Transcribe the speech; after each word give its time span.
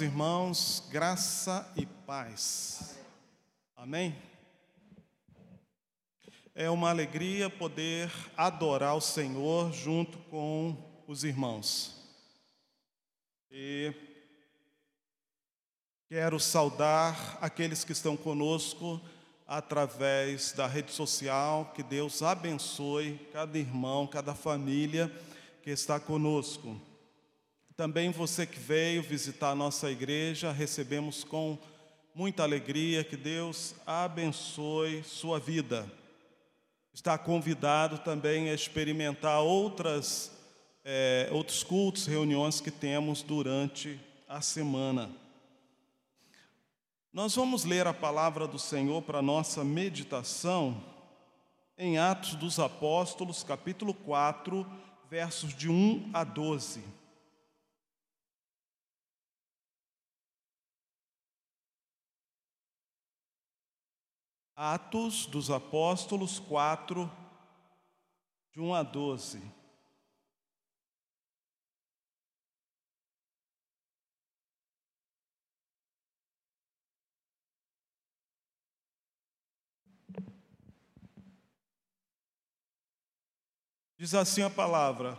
Irmãos, 0.00 0.84
graça 0.90 1.70
e 1.76 1.84
paz. 1.84 2.96
Amém? 3.76 4.16
É 6.54 6.70
uma 6.70 6.90
alegria 6.90 7.50
poder 7.50 8.10
adorar 8.36 8.96
o 8.96 9.00
Senhor 9.00 9.72
junto 9.72 10.18
com 10.30 10.76
os 11.06 11.24
irmãos. 11.24 11.94
E 13.50 13.92
quero 16.08 16.38
saudar 16.38 17.38
aqueles 17.40 17.82
que 17.82 17.92
estão 17.92 18.16
conosco 18.16 19.00
através 19.46 20.52
da 20.52 20.66
rede 20.66 20.92
social. 20.92 21.72
Que 21.74 21.82
Deus 21.82 22.22
abençoe 22.22 23.18
cada 23.32 23.58
irmão, 23.58 24.06
cada 24.06 24.34
família 24.34 25.12
que 25.62 25.70
está 25.70 25.98
conosco. 25.98 26.80
Também 27.78 28.10
você 28.10 28.44
que 28.44 28.58
veio 28.58 29.04
visitar 29.04 29.50
a 29.50 29.54
nossa 29.54 29.88
igreja, 29.88 30.50
recebemos 30.50 31.22
com 31.22 31.56
muita 32.12 32.42
alegria, 32.42 33.04
que 33.04 33.16
Deus 33.16 33.72
abençoe 33.86 35.04
sua 35.04 35.38
vida. 35.38 35.88
Está 36.92 37.16
convidado 37.16 37.98
também 37.98 38.50
a 38.50 38.52
experimentar 38.52 39.42
outras, 39.42 40.36
é, 40.84 41.28
outros 41.30 41.62
cultos, 41.62 42.04
reuniões 42.06 42.60
que 42.60 42.72
temos 42.72 43.22
durante 43.22 44.00
a 44.28 44.40
semana. 44.40 45.08
Nós 47.12 47.36
vamos 47.36 47.64
ler 47.64 47.86
a 47.86 47.94
palavra 47.94 48.48
do 48.48 48.58
Senhor 48.58 49.02
para 49.02 49.22
nossa 49.22 49.62
meditação 49.62 50.82
em 51.78 51.96
Atos 51.96 52.34
dos 52.34 52.58
Apóstolos, 52.58 53.44
capítulo 53.44 53.94
4, 53.94 54.66
versos 55.08 55.56
de 55.56 55.68
1 55.68 56.10
a 56.12 56.24
12. 56.24 56.97
Atos 64.60 65.24
dos 65.24 65.52
Apóstolos 65.52 66.40
4, 66.40 67.08
de 68.52 68.60
1 68.60 68.74
a 68.74 68.82
12. 68.82 69.40
Diz 83.96 84.12
assim 84.12 84.42
a 84.42 84.50
palavra: 84.50 85.16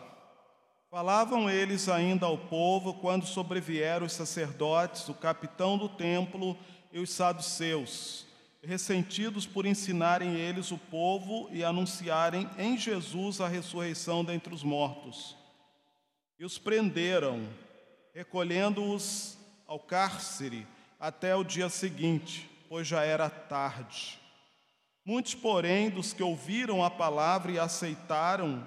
Falavam 0.89 1.49
eles 1.49 1.87
ainda 1.87 2.25
ao 2.25 2.37
povo 2.37 2.95
quando 2.95 3.25
sobrevieram 3.25 4.05
os 4.05 4.11
sacerdotes, 4.11 5.07
o 5.07 5.13
capitão 5.13 5.77
do 5.77 5.87
templo 5.87 6.57
e 6.91 6.99
os 6.99 7.09
saduceus 7.09 8.27
ressentidos 8.61 9.45
por 9.45 9.65
ensinarem 9.65 10.35
eles 10.35 10.71
o 10.71 10.77
povo 10.77 11.49
e 11.51 11.63
anunciarem 11.63 12.49
em 12.57 12.77
Jesus 12.77 13.39
a 13.39 13.47
ressurreição 13.47 14.23
dentre 14.23 14.53
os 14.53 14.63
mortos. 14.63 15.35
E 16.37 16.45
os 16.45 16.57
prenderam, 16.57 17.47
recolhendo-os 18.13 19.37
ao 19.65 19.79
cárcere 19.79 20.67
até 20.99 21.35
o 21.35 21.43
dia 21.43 21.69
seguinte, 21.69 22.49
pois 22.67 22.87
já 22.87 23.03
era 23.03 23.29
tarde. 23.29 24.19
Muitos, 25.05 25.33
porém, 25.33 25.89
dos 25.89 26.13
que 26.13 26.21
ouviram 26.21 26.83
a 26.83 26.89
palavra 26.89 27.51
e 27.51 27.59
aceitaram, 27.59 28.65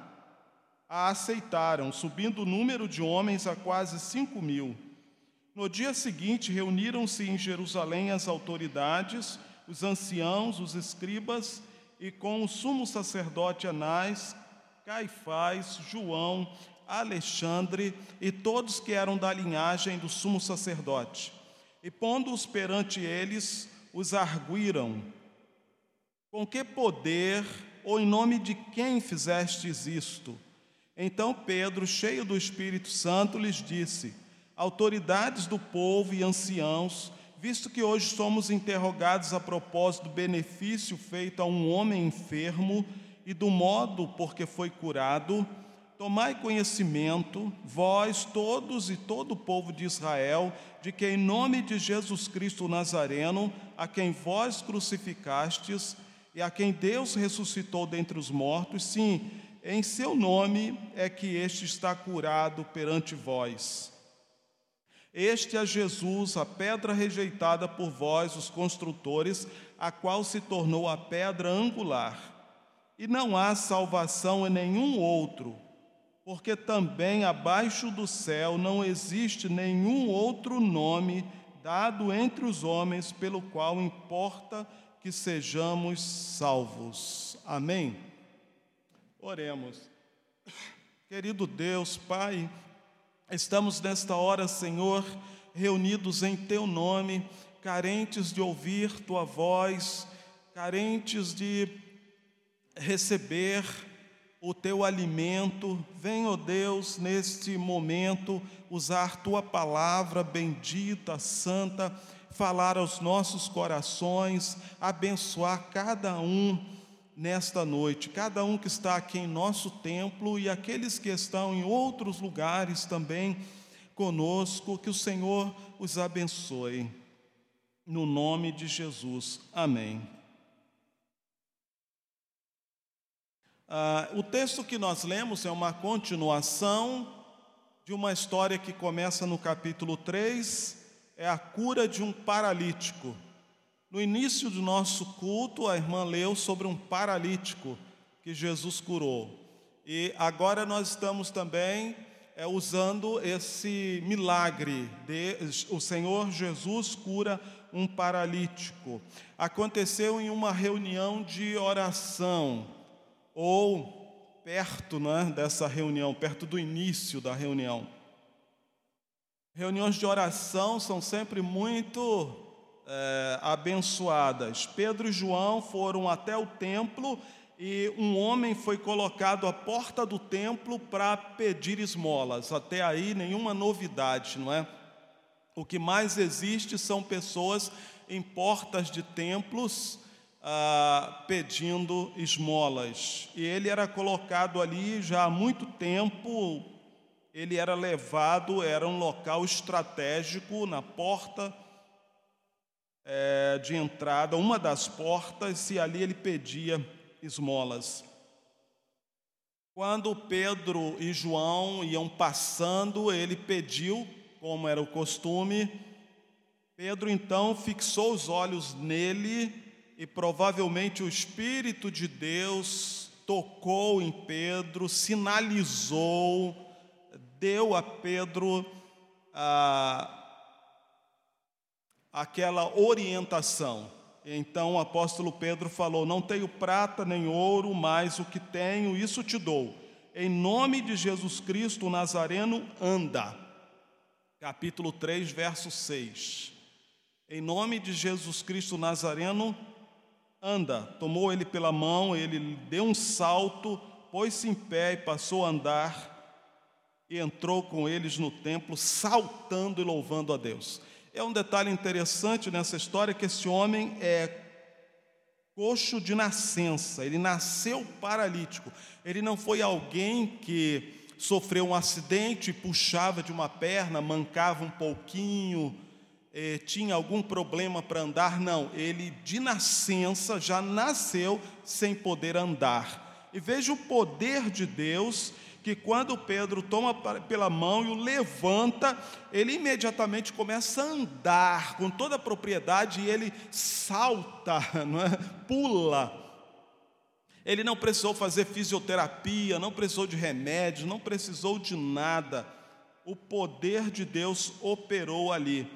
a 0.89 1.09
aceitaram, 1.09 1.93
subindo 1.93 2.43
o 2.43 2.47
número 2.47 2.89
de 2.89 3.01
homens 3.01 3.47
a 3.47 3.55
quase 3.55 4.01
cinco 4.01 4.43
mil. 4.43 4.77
No 5.55 5.69
dia 5.69 5.95
seguinte, 5.95 6.51
reuniram-se 6.51 7.29
em 7.29 7.37
Jerusalém 7.37 8.11
as 8.11 8.27
autoridades, 8.27 9.39
os 9.73 9.83
anciãos, 9.83 10.61
os 10.61 10.75
escribas, 10.75 11.63
e 11.99 12.11
com 12.11 12.45
o 12.45 12.49
sumo 12.49 12.87
sacerdote 12.87 13.67
Anás, 13.67 14.37
Caifás, 14.85 15.79
João, 15.89 16.47
Alexandre 16.87 17.95
e 18.21 18.31
todos 18.31 18.79
que 18.79 18.93
eram 18.93 19.17
da 19.17 19.33
linhagem 19.33 19.99
do 19.99 20.11
sumo 20.11 20.39
sacerdote. 20.39 21.33
E 21.83 21.91
pondo-os 21.91 22.45
perante 22.45 23.01
eles, 23.01 23.67
os 23.95 24.13
arguíram: 24.13 25.03
Com 26.31 26.47
que 26.47 26.63
poder 26.63 27.43
ou 27.83 27.99
em 27.99 28.07
nome 28.07 28.39
de 28.39 28.55
quem 28.55 29.01
fizestes 29.01 29.87
isto? 29.87 30.39
Então 30.95 31.33
Pedro, 31.33 31.87
cheio 31.87 32.27
do 32.27 32.37
Espírito 32.37 32.89
Santo, 32.89 33.39
lhes 33.39 33.57
disse: 33.57 34.15
Autoridades 34.55 35.47
do 35.47 35.59
povo 35.59 36.13
e 36.13 36.23
anciãos, 36.23 37.11
visto 37.43 37.69
que 37.69 37.83
hoje 37.83 38.15
somos 38.15 38.51
interrogados 38.51 39.35
a 39.35 39.41
propósito 39.41 40.05
do 40.05 40.11
benefício 40.11 40.97
feito 40.97 41.43
a 41.43 41.45
um 41.45 41.73
homem 41.73 42.07
enfermo 42.07 42.87
e 43.27 43.35
do 43.35 43.51
modo 43.51 44.07
por 44.07 44.33
que 44.33 44.47
foi 44.47 44.71
curado, 44.71 45.45
tomai 45.99 46.41
conhecimento, 46.41 47.53
vós 47.65 48.25
todos 48.25 48.91
e 48.91 48.97
todo 48.97 49.33
o 49.33 49.37
povo 49.37 49.73
de 49.73 49.85
Israel, 49.85 50.53
de 50.81 50.93
que 50.93 51.05
em 51.05 51.17
nome 51.17 51.63
de 51.63 51.81
Jesus 51.81 52.29
Cristo 52.29 52.69
Nazareno, 52.69 53.53
a 53.77 53.89
quem 53.89 54.13
vós 54.13 54.63
crucificastes 54.63 55.97
e 56.33 56.41
a 56.41 56.49
quem 56.49 56.71
Deus 56.71 57.17
ressuscitou 57.17 57.89
dentre 57.89 58.21
os 58.21 58.31
mortos, 58.31 58.85
sim, 58.85 59.33
em 59.65 59.83
seu 59.83 60.15
nome 60.15 60.79
é 60.95 61.09
que 61.09 61.35
este 61.35 61.65
está 61.65 61.93
curado 61.93 62.65
perante 62.67 63.17
vós. 63.17 63.93
Este 65.13 65.59
é 65.59 65.67
Jesus, 65.67 66.39
a 66.39 66.47
pedra 66.47 66.95
rejeitada 66.95 67.69
por 67.69 67.91
vós, 67.91 68.35
os 68.35 68.49
construtores, 68.49 69.47
a 69.79 69.93
qual 69.93 70.25
se 70.25 70.41
tornou 70.41 70.89
a 70.89 70.97
pedra 70.97 71.51
angular. 71.51 72.19
E 72.99 73.07
não 73.07 73.37
há 73.37 73.55
salvação 73.55 74.47
em 74.47 74.51
nenhum 74.51 74.99
outro, 74.99 75.55
porque 76.25 76.57
também 76.57 77.25
abaixo 77.25 77.91
do 77.91 78.07
céu 78.07 78.57
não 78.57 78.83
existe 78.83 79.49
nenhum 79.49 80.09
outro 80.09 80.61
nome 80.61 81.25
dado 81.63 82.13
entre 82.13 82.45
os 82.45 82.65
homens 82.65 83.13
pelo 83.13 83.43
qual 83.43 83.81
importa 83.81 84.67
que 85.01 85.13
sejamos 85.13 86.01
salvos. 86.01 87.37
Amém? 87.45 87.97
Oremos. 89.21 89.91
Querido 91.09 91.47
Deus, 91.47 91.97
Pai, 91.97 92.49
Estamos 93.35 93.81
nesta 93.81 94.15
hora, 94.15 94.47
Senhor, 94.47 95.03
reunidos 95.55 96.23
em 96.23 96.37
Teu 96.37 96.67
nome, 96.67 97.27
carentes 97.63 98.31
de 98.31 98.43
ouvir 98.43 98.93
Tua 99.07 99.25
voz, 99.25 100.07
carentes 100.55 101.35
de 101.35 101.67
receber 102.77 103.65
o 104.39 104.53
Teu 104.53 104.85
alimento. 104.85 105.83
Vem, 105.97 106.27
ó 106.27 106.37
Deus, 106.37 106.99
neste 106.99 107.57
momento, 107.57 108.43
usar 108.69 109.23
Tua 109.23 109.43
palavra 109.43 110.23
bendita, 110.23 111.19
santa, 111.19 111.91
falar 112.33 112.77
aos 112.77 113.01
nossos 113.01 113.49
corações, 113.49 114.59
abençoar 114.79 115.71
cada 115.71 116.21
um 116.21 116.63
nesta 117.17 117.65
noite, 117.65 118.09
cada 118.09 118.45
um 118.45 118.57
que 118.57 118.67
está 118.67 118.97
aqui 118.97 119.19
em 119.19 119.27
nosso 119.27 119.71
templo 119.71 120.39
e 120.39 120.49
aqueles 120.49 120.99
que 120.99 121.09
estão 121.09 121.55
em 121.55 121.65
outros 121.65 122.21
lugares 122.21 122.85
também 122.85 123.37
conosco, 123.95 124.79
que 124.79 124.91
o 124.91 124.95
Senhor 124.95 125.55
os 125.79 125.99
abençoe. 125.99 126.91
No 127.85 128.07
nome 128.07 128.53
de 128.53 128.67
Jesus. 128.67 129.41
Amém. 129.53 130.09
Ah, 133.69 134.09
o 134.15 134.23
texto 134.23 134.63
que 134.63 134.79
nós 134.79 135.03
lemos 135.03 135.45
é 135.45 135.51
uma 135.51 135.73
continuação 135.73 137.23
de 137.85 137.93
uma 137.93 138.13
história 138.13 138.59
que 138.59 138.73
começa 138.73 139.27
no 139.27 139.37
capítulo 139.37 139.97
3, 139.97 140.77
é 141.17 141.29
a 141.29 141.37
cura 141.37 141.89
de 141.89 142.03
um 142.03 142.13
paralítico. 142.13 143.17
No 143.93 144.01
início 144.01 144.49
do 144.49 144.63
nosso 144.63 145.05
culto, 145.05 145.69
a 145.69 145.77
irmã 145.77 146.03
leu 146.03 146.35
sobre 146.35 146.67
um 146.67 146.75
paralítico 146.75 147.77
que 148.23 148.33
Jesus 148.33 148.81
curou. 148.81 149.39
E 149.85 150.15
agora 150.17 150.65
nós 150.65 150.89
estamos 150.89 151.29
também 151.29 151.95
é, 152.35 152.47
usando 152.47 153.21
esse 153.21 154.03
milagre 154.07 154.89
de 155.07 155.37
o 155.69 155.79
Senhor 155.79 156.31
Jesus 156.31 156.95
cura 156.95 157.39
um 157.71 157.87
paralítico. 157.87 158.99
Aconteceu 159.37 160.19
em 160.19 160.31
uma 160.31 160.53
reunião 160.53 161.23
de 161.23 161.59
oração 161.59 162.67
ou 163.35 164.41
perto, 164.43 164.99
né, 164.99 165.31
dessa 165.37 165.69
reunião, 165.69 166.15
perto 166.15 166.47
do 166.47 166.59
início 166.59 167.21
da 167.21 167.35
reunião. 167.35 167.87
Reuniões 169.55 169.97
de 169.97 170.07
oração 170.07 170.81
são 170.81 170.99
sempre 171.03 171.43
muito 171.43 172.42
é, 172.95 173.39
abençoadas. 173.41 174.67
Pedro 174.67 175.09
e 175.09 175.13
João 175.13 175.63
foram 175.63 176.11
até 176.11 176.37
o 176.37 176.45
templo 176.45 177.19
e 177.59 177.91
um 177.97 178.19
homem 178.19 178.55
foi 178.55 178.77
colocado 178.77 179.47
à 179.47 179.53
porta 179.53 180.05
do 180.05 180.19
templo 180.19 180.79
para 180.79 181.17
pedir 181.17 181.79
esmolas. 181.79 182.53
Até 182.53 182.83
aí, 182.83 183.15
nenhuma 183.15 183.55
novidade, 183.55 184.39
não 184.39 184.53
é? 184.53 184.67
O 185.55 185.65
que 185.65 185.79
mais 185.79 186.19
existe 186.19 186.77
são 186.77 187.03
pessoas 187.03 187.73
em 188.11 188.21
portas 188.21 188.91
de 188.91 189.03
templos 189.03 189.99
ah, 190.43 191.25
pedindo 191.27 192.13
esmolas. 192.15 193.31
E 193.35 193.43
ele 193.43 193.71
era 193.71 193.89
colocado 193.89 194.61
ali 194.61 195.01
já 195.01 195.25
há 195.25 195.31
muito 195.31 195.65
tempo, 195.65 196.63
ele 197.33 197.57
era 197.57 197.75
levado, 197.75 198.63
era 198.63 198.87
um 198.87 198.99
local 198.99 199.47
estratégico 199.47 200.67
na 200.67 200.83
porta 200.83 201.55
é, 203.05 203.59
de 203.59 203.75
entrada, 203.75 204.37
uma 204.37 204.59
das 204.59 204.89
portas, 204.89 205.71
e 205.71 205.79
ali 205.79 206.03
ele 206.03 206.15
pedia 206.15 206.85
esmolas. 207.23 208.05
Quando 209.75 210.15
Pedro 210.15 210.97
e 211.01 211.13
João 211.13 211.83
iam 211.83 212.09
passando, 212.09 213.13
ele 213.13 213.35
pediu 213.35 214.07
como 214.39 214.69
era 214.69 214.83
o 214.83 214.87
costume. 214.87 215.81
Pedro 216.77 217.09
então 217.09 217.55
fixou 217.55 218.13
os 218.13 218.29
olhos 218.29 218.75
nele 218.75 219.55
e 219.97 220.07
provavelmente 220.07 221.03
o 221.03 221.09
Espírito 221.09 221.91
de 221.91 222.09
Deus 222.09 223.11
tocou 223.27 224.03
em 224.03 224.11
Pedro, 224.11 224.89
sinalizou, 224.89 226.57
deu 227.39 227.75
a 227.75 227.83
Pedro 227.83 228.67
a, 229.33 230.22
aquela 232.13 232.77
orientação. 232.79 233.91
Então 234.25 234.75
o 234.75 234.79
apóstolo 234.79 235.33
Pedro 235.33 235.69
falou: 235.69 236.05
Não 236.05 236.21
tenho 236.21 236.47
prata 236.49 237.05
nem 237.05 237.27
ouro, 237.27 237.75
mas 237.75 238.19
o 238.19 238.25
que 238.25 238.39
tenho, 238.39 238.97
isso 238.97 239.23
te 239.23 239.39
dou. 239.39 239.75
Em 240.15 240.29
nome 240.29 240.81
de 240.81 240.95
Jesus 240.95 241.41
Cristo, 241.41 241.87
o 241.87 241.91
Nazareno, 241.91 242.69
anda 242.81 243.43
capítulo 244.43 244.91
3, 244.91 245.31
verso 245.31 245.71
6. 245.71 246.53
Em 247.29 247.41
nome 247.41 247.79
de 247.79 247.93
Jesus 247.93 248.43
Cristo 248.43 248.77
Nazareno, 248.77 249.57
anda. 250.43 250.83
Tomou 250.99 251.33
ele 251.33 251.45
pela 251.45 251.71
mão, 251.71 252.17
ele 252.17 252.57
deu 252.69 252.83
um 252.83 252.93
salto, 252.93 253.81
pôs-se 254.11 254.49
em 254.49 254.53
pé 254.53 254.95
e 254.95 254.97
passou 254.97 255.47
a 255.47 255.49
andar, 255.49 256.35
e 257.09 257.21
entrou 257.21 257.63
com 257.63 257.89
eles 257.89 258.19
no 258.19 258.33
templo, 258.33 258.77
saltando 258.77 259.81
e 259.81 259.85
louvando 259.85 260.33
a 260.33 260.37
Deus. 260.37 260.81
É 261.15 261.23
um 261.23 261.31
detalhe 261.31 261.71
interessante 261.71 262.51
nessa 262.51 262.75
história 262.75 263.13
que 263.13 263.27
esse 263.27 263.47
homem 263.47 263.99
é 264.01 264.39
coxo 265.55 266.01
de 266.01 266.15
nascença, 266.15 267.05
ele 267.05 267.19
nasceu 267.19 267.85
paralítico. 268.01 268.73
Ele 269.05 269.21
não 269.21 269.37
foi 269.37 269.61
alguém 269.61 270.39
que 270.41 271.07
sofreu 271.19 271.69
um 271.69 271.75
acidente, 271.75 272.51
puxava 272.51 273.23
de 273.23 273.31
uma 273.31 273.47
perna, 273.47 274.01
mancava 274.01 274.65
um 274.65 274.71
pouquinho, 274.71 275.79
eh, 276.33 276.57
tinha 276.65 276.95
algum 276.95 277.21
problema 277.21 277.83
para 277.83 278.01
andar. 278.01 278.41
Não, 278.41 278.71
ele 278.73 279.11
de 279.23 279.39
nascença 279.39 280.41
já 280.41 280.63
nasceu 280.63 281.39
sem 281.63 281.95
poder 281.95 282.39
andar. 282.39 283.29
E 283.35 283.39
veja 283.39 283.75
o 283.75 283.77
poder 283.77 284.49
de 284.49 284.65
Deus 284.65 285.35
que 285.63 285.77
quando 285.77 286.19
Pedro 286.19 286.63
toma 286.63 286.93
pela 287.23 287.49
mão 287.49 287.85
e 287.85 287.89
o 287.89 287.95
levanta, 287.95 288.99
ele 289.33 289.55
imediatamente 289.55 290.33
começa 290.33 290.83
a 290.83 290.87
andar 290.87 291.77
com 291.77 291.89
toda 291.89 292.17
a 292.17 292.19
propriedade 292.19 293.01
e 293.01 293.09
ele 293.09 293.33
salta, 293.51 294.61
não 294.85 295.01
é? 295.01 295.11
pula 295.47 296.23
ele 297.45 297.65
não 297.65 297.77
precisou 297.77 298.15
fazer 298.15 298.45
fisioterapia, 298.45 299.59
não 299.59 299.73
precisou 299.73 300.07
de 300.07 300.17
remédios, 300.17 300.87
não 300.87 300.99
precisou 300.99 301.59
de 301.59 301.77
nada. 301.77 302.47
O 303.05 303.17
poder 303.17 303.91
de 303.91 304.05
Deus 304.05 304.53
operou 304.61 305.33
ali. 305.33 305.69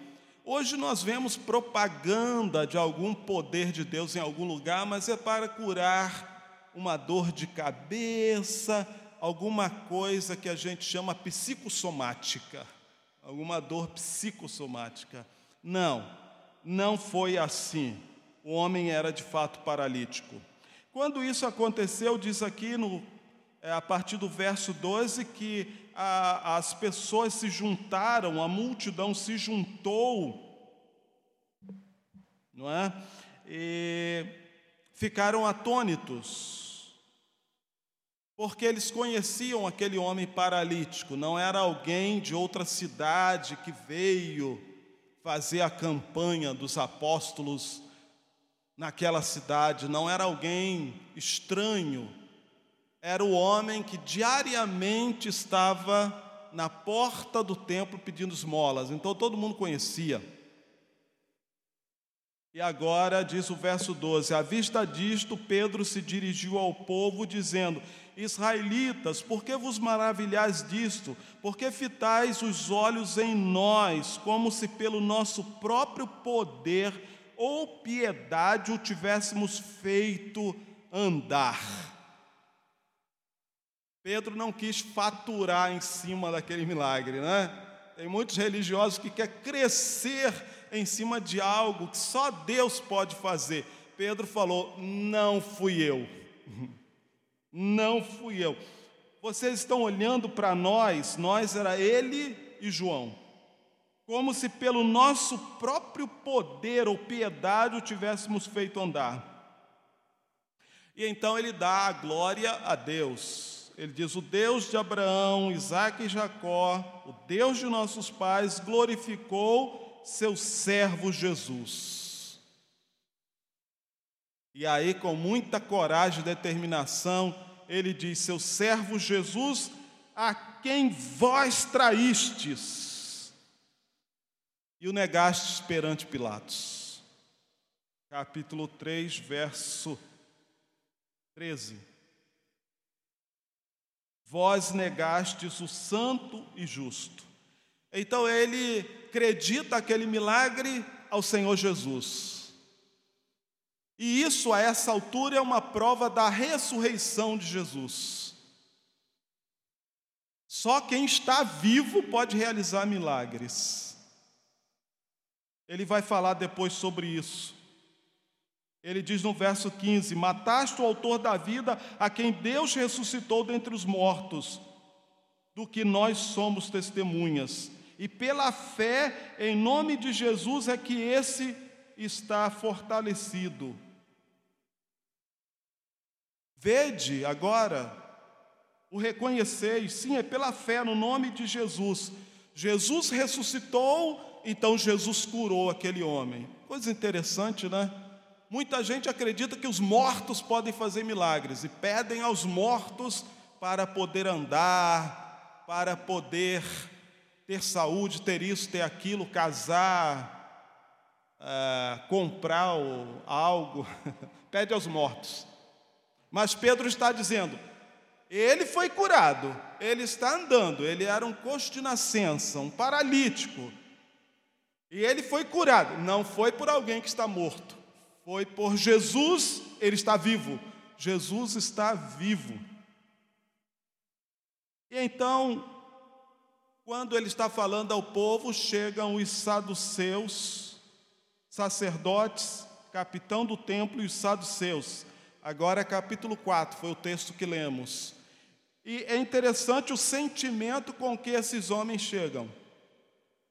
Hoje 0.44 0.76
nós 0.76 1.02
vemos 1.02 1.36
propaganda 1.36 2.64
de 2.64 2.78
algum 2.78 3.12
poder 3.12 3.72
de 3.72 3.84
Deus 3.84 4.14
em 4.14 4.20
algum 4.20 4.46
lugar, 4.46 4.86
mas 4.86 5.08
é 5.08 5.16
para 5.16 5.48
curar 5.48 6.70
uma 6.72 6.96
dor 6.96 7.32
de 7.32 7.48
cabeça, 7.48 8.86
alguma 9.20 9.68
coisa 9.70 10.36
que 10.36 10.48
a 10.48 10.54
gente 10.54 10.84
chama 10.84 11.14
psicossomática, 11.14 12.66
alguma 13.22 13.60
dor 13.60 13.88
psicossomática. 13.88 15.26
Não, 15.62 16.08
não 16.64 16.96
foi 16.96 17.38
assim. 17.38 18.00
O 18.44 18.52
homem 18.52 18.90
era 18.90 19.12
de 19.12 19.22
fato 19.22 19.60
paralítico. 19.60 20.40
Quando 20.92 21.22
isso 21.22 21.44
aconteceu, 21.46 22.16
diz 22.16 22.42
aqui 22.42 22.76
no, 22.76 23.02
é, 23.60 23.72
a 23.72 23.82
partir 23.82 24.16
do 24.16 24.28
verso 24.28 24.72
12 24.72 25.24
que 25.24 25.66
a, 25.94 26.56
as 26.56 26.72
pessoas 26.72 27.34
se 27.34 27.50
juntaram, 27.50 28.42
a 28.42 28.46
multidão 28.46 29.14
se 29.14 29.36
juntou, 29.36 30.42
não 32.54 32.70
é? 32.70 32.92
E 33.46 34.24
ficaram 34.94 35.46
atônitos, 35.46 36.65
porque 38.36 38.66
eles 38.66 38.90
conheciam 38.90 39.66
aquele 39.66 39.96
homem 39.96 40.26
paralítico, 40.26 41.16
não 41.16 41.38
era 41.38 41.60
alguém 41.60 42.20
de 42.20 42.34
outra 42.34 42.64
cidade 42.66 43.56
que 43.64 43.72
veio 43.88 44.60
fazer 45.22 45.62
a 45.62 45.70
campanha 45.70 46.52
dos 46.52 46.76
apóstolos 46.76 47.82
naquela 48.76 49.22
cidade, 49.22 49.88
não 49.88 50.08
era 50.08 50.24
alguém 50.24 50.94
estranho, 51.16 52.12
era 53.00 53.24
o 53.24 53.32
homem 53.32 53.82
que 53.82 53.96
diariamente 53.96 55.28
estava 55.28 56.22
na 56.52 56.68
porta 56.68 57.42
do 57.42 57.56
templo 57.56 57.98
pedindo 57.98 58.34
esmolas, 58.34 58.90
então 58.90 59.14
todo 59.14 59.36
mundo 59.36 59.54
conhecia. 59.54 60.35
E 62.56 62.60
agora 62.62 63.22
diz 63.22 63.50
o 63.50 63.54
verso 63.54 63.92
12: 63.92 64.32
à 64.32 64.40
vista 64.40 64.86
disto, 64.86 65.36
Pedro 65.36 65.84
se 65.84 66.00
dirigiu 66.00 66.56
ao 66.56 66.72
povo, 66.72 67.26
dizendo: 67.26 67.82
Israelitas, 68.16 69.20
por 69.20 69.44
que 69.44 69.54
vos 69.58 69.78
maravilhais 69.78 70.66
disto? 70.66 71.14
Por 71.42 71.54
que 71.54 71.70
fitais 71.70 72.40
os 72.40 72.70
olhos 72.70 73.18
em 73.18 73.34
nós, 73.34 74.16
como 74.24 74.50
se 74.50 74.66
pelo 74.68 75.02
nosso 75.02 75.44
próprio 75.44 76.06
poder 76.06 76.94
ou 77.36 77.82
piedade 77.82 78.72
o 78.72 78.78
tivéssemos 78.78 79.58
feito 79.58 80.56
andar. 80.90 81.60
Pedro 84.02 84.34
não 84.34 84.50
quis 84.50 84.80
faturar 84.80 85.72
em 85.72 85.80
cima 85.82 86.32
daquele 86.32 86.64
milagre, 86.64 87.20
né? 87.20 87.50
Tem 87.96 88.08
muitos 88.08 88.38
religiosos 88.38 88.98
que 88.98 89.10
querem 89.10 89.34
crescer 89.42 90.32
em 90.72 90.84
cima 90.84 91.20
de 91.20 91.40
algo 91.40 91.88
que 91.88 91.96
só 91.96 92.30
Deus 92.30 92.80
pode 92.80 93.14
fazer. 93.16 93.64
Pedro 93.96 94.26
falou: 94.26 94.74
Não 94.78 95.40
fui 95.40 95.82
eu, 95.82 96.06
não 97.52 98.02
fui 98.02 98.44
eu. 98.44 98.56
Vocês 99.22 99.60
estão 99.60 99.82
olhando 99.82 100.28
para 100.28 100.54
nós, 100.54 101.16
nós 101.16 101.56
era 101.56 101.78
ele 101.78 102.36
e 102.60 102.70
João 102.70 103.26
como 104.06 104.32
se 104.32 104.48
pelo 104.48 104.84
nosso 104.84 105.36
próprio 105.58 106.06
poder 106.06 106.86
ou 106.86 106.96
piedade 106.96 107.76
o 107.76 107.80
tivéssemos 107.80 108.46
feito 108.46 108.80
andar. 108.80 109.34
E 110.96 111.04
então 111.04 111.38
ele 111.38 111.52
dá 111.52 111.88
a 111.88 111.92
glória 111.92 112.52
a 112.64 112.76
Deus. 112.76 113.72
Ele 113.76 113.92
diz: 113.92 114.14
O 114.14 114.22
Deus 114.22 114.70
de 114.70 114.76
Abraão, 114.76 115.50
Isaac 115.50 116.04
e 116.04 116.08
Jacó, 116.08 117.02
o 117.04 117.12
Deus 117.26 117.58
de 117.58 117.66
nossos 117.66 118.08
pais, 118.08 118.60
glorificou 118.60 119.85
seu 120.06 120.36
servo 120.36 121.12
Jesus. 121.12 122.38
E 124.54 124.64
aí, 124.64 124.94
com 124.94 125.16
muita 125.16 125.60
coragem 125.60 126.20
e 126.20 126.24
determinação, 126.24 127.34
ele 127.68 127.92
diz: 127.92 128.20
Seu 128.20 128.38
servo 128.38 128.98
Jesus, 128.98 129.70
a 130.14 130.32
quem 130.34 130.90
vós 130.90 131.64
traístes 131.64 133.32
e 134.80 134.88
o 134.88 134.92
negastes 134.92 135.60
perante 135.60 136.06
Pilatos. 136.06 137.02
Capítulo 138.08 138.68
3, 138.68 139.18
verso 139.18 139.98
13. 141.34 141.78
Vós 144.24 144.70
negastes 144.70 145.60
o 145.60 145.66
santo 145.66 146.46
e 146.54 146.64
justo. 146.64 147.25
Então 147.98 148.28
ele 148.28 148.80
acredita 149.08 149.76
aquele 149.76 150.06
milagre 150.06 150.84
ao 151.08 151.22
Senhor 151.22 151.56
Jesus. 151.56 152.52
E 153.98 154.20
isso 154.20 154.52
a 154.52 154.60
essa 154.60 154.92
altura 154.92 155.36
é 155.38 155.40
uma 155.40 155.62
prova 155.62 156.10
da 156.10 156.28
ressurreição 156.28 157.38
de 157.38 157.46
Jesus. 157.46 158.34
Só 160.46 160.82
quem 160.82 161.06
está 161.06 161.42
vivo 161.42 162.02
pode 162.02 162.36
realizar 162.36 162.84
milagres. 162.84 163.96
Ele 165.66 165.86
vai 165.86 166.02
falar 166.02 166.34
depois 166.34 166.74
sobre 166.74 167.06
isso. 167.06 167.54
Ele 168.82 169.00
diz 169.00 169.22
no 169.22 169.32
verso 169.32 169.70
15: 169.70 170.14
Mataste 170.14 170.82
o 170.82 170.84
autor 170.84 171.18
da 171.18 171.38
vida, 171.38 171.80
a 171.98 172.10
quem 172.10 172.30
Deus 172.30 172.74
ressuscitou 172.74 173.42
dentre 173.42 173.74
os 173.74 173.86
mortos, 173.86 174.60
do 175.54 175.66
que 175.66 175.82
nós 175.82 176.18
somos 176.18 176.68
testemunhas. 176.68 177.70
E 177.98 178.08
pela 178.08 178.52
fé 178.52 179.34
em 179.38 179.56
nome 179.56 179.96
de 179.96 180.12
Jesus 180.12 180.68
é 180.68 180.76
que 180.76 181.00
esse 181.00 181.56
está 181.96 182.50
fortalecido. 182.50 183.74
Vede 186.58 187.24
agora, 187.24 187.92
o 188.90 188.98
reconheceis, 188.98 189.92
sim, 189.94 190.16
é 190.16 190.22
pela 190.22 190.52
fé 190.52 190.84
no 190.84 190.94
nome 190.94 191.30
de 191.30 191.46
Jesus. 191.46 192.12
Jesus 192.54 193.10
ressuscitou, 193.10 194.42
então 194.44 194.76
Jesus 194.76 195.24
curou 195.24 195.70
aquele 195.70 196.02
homem. 196.02 196.48
Coisa 196.66 196.90
interessante, 196.90 197.68
né? 197.68 197.90
Muita 198.48 198.82
gente 198.82 199.08
acredita 199.08 199.56
que 199.56 199.66
os 199.66 199.80
mortos 199.80 200.40
podem 200.40 200.72
fazer 200.72 201.04
milagres 201.04 201.64
e 201.64 201.68
pedem 201.68 202.20
aos 202.20 202.44
mortos 202.44 203.24
para 203.58 203.86
poder 203.86 204.26
andar, 204.26 205.64
para 205.66 205.96
poder 205.96 206.62
ter 207.46 207.62
saúde, 207.62 208.22
ter 208.22 208.42
isso, 208.42 208.68
ter 208.68 208.82
aquilo, 208.82 209.26
casar, 209.26 210.36
uh, 211.40 212.08
comprar 212.08 212.74
algo. 213.24 213.86
Pede 214.50 214.74
aos 214.74 214.86
mortos. 214.86 215.46
Mas 216.30 216.54
Pedro 216.54 216.88
está 216.88 217.12
dizendo: 217.12 217.58
ele 218.28 218.66
foi 218.66 218.88
curado, 218.88 219.54
ele 219.80 220.02
está 220.02 220.34
andando, 220.34 220.84
ele 220.84 221.04
era 221.04 221.24
um 221.24 221.32
coxo 221.32 221.72
de 221.72 221.80
nascença, 221.80 222.58
um 222.58 222.70
paralítico. 222.70 223.72
E 224.90 225.04
ele 225.04 225.22
foi 225.22 225.44
curado, 225.44 225.98
não 225.98 226.24
foi 226.24 226.50
por 226.52 226.68
alguém 226.68 227.00
que 227.00 227.08
está 227.08 227.26
morto. 227.26 227.76
Foi 228.24 228.44
por 228.44 228.76
Jesus, 228.76 229.62
ele 229.80 229.94
está 229.94 230.16
vivo. 230.16 230.58
Jesus 230.98 231.54
está 231.54 231.94
vivo. 231.94 232.58
E 234.90 234.98
então, 234.98 235.75
quando 236.86 237.16
ele 237.16 237.26
está 237.26 237.50
falando 237.50 237.90
ao 237.92 238.00
povo, 238.00 238.54
chegam 238.54 239.16
os 239.16 239.28
saduceus, 239.28 240.76
sacerdotes, 241.50 242.64
capitão 242.92 243.44
do 243.44 243.56
templo 243.56 244.00
e 244.00 244.06
os 244.06 244.12
saduceus. 244.12 245.04
Agora 245.42 245.80
é 245.80 245.84
capítulo 245.84 246.36
4, 246.36 246.78
foi 246.78 246.92
o 246.92 246.94
texto 246.94 247.32
que 247.32 247.44
lemos. 247.44 248.14
E 248.84 248.98
é 249.08 249.16
interessante 249.16 249.92
o 249.92 249.96
sentimento 249.96 250.92
com 250.92 251.18
que 251.18 251.30
esses 251.30 251.72
homens 251.72 252.02
chegam. 252.02 252.48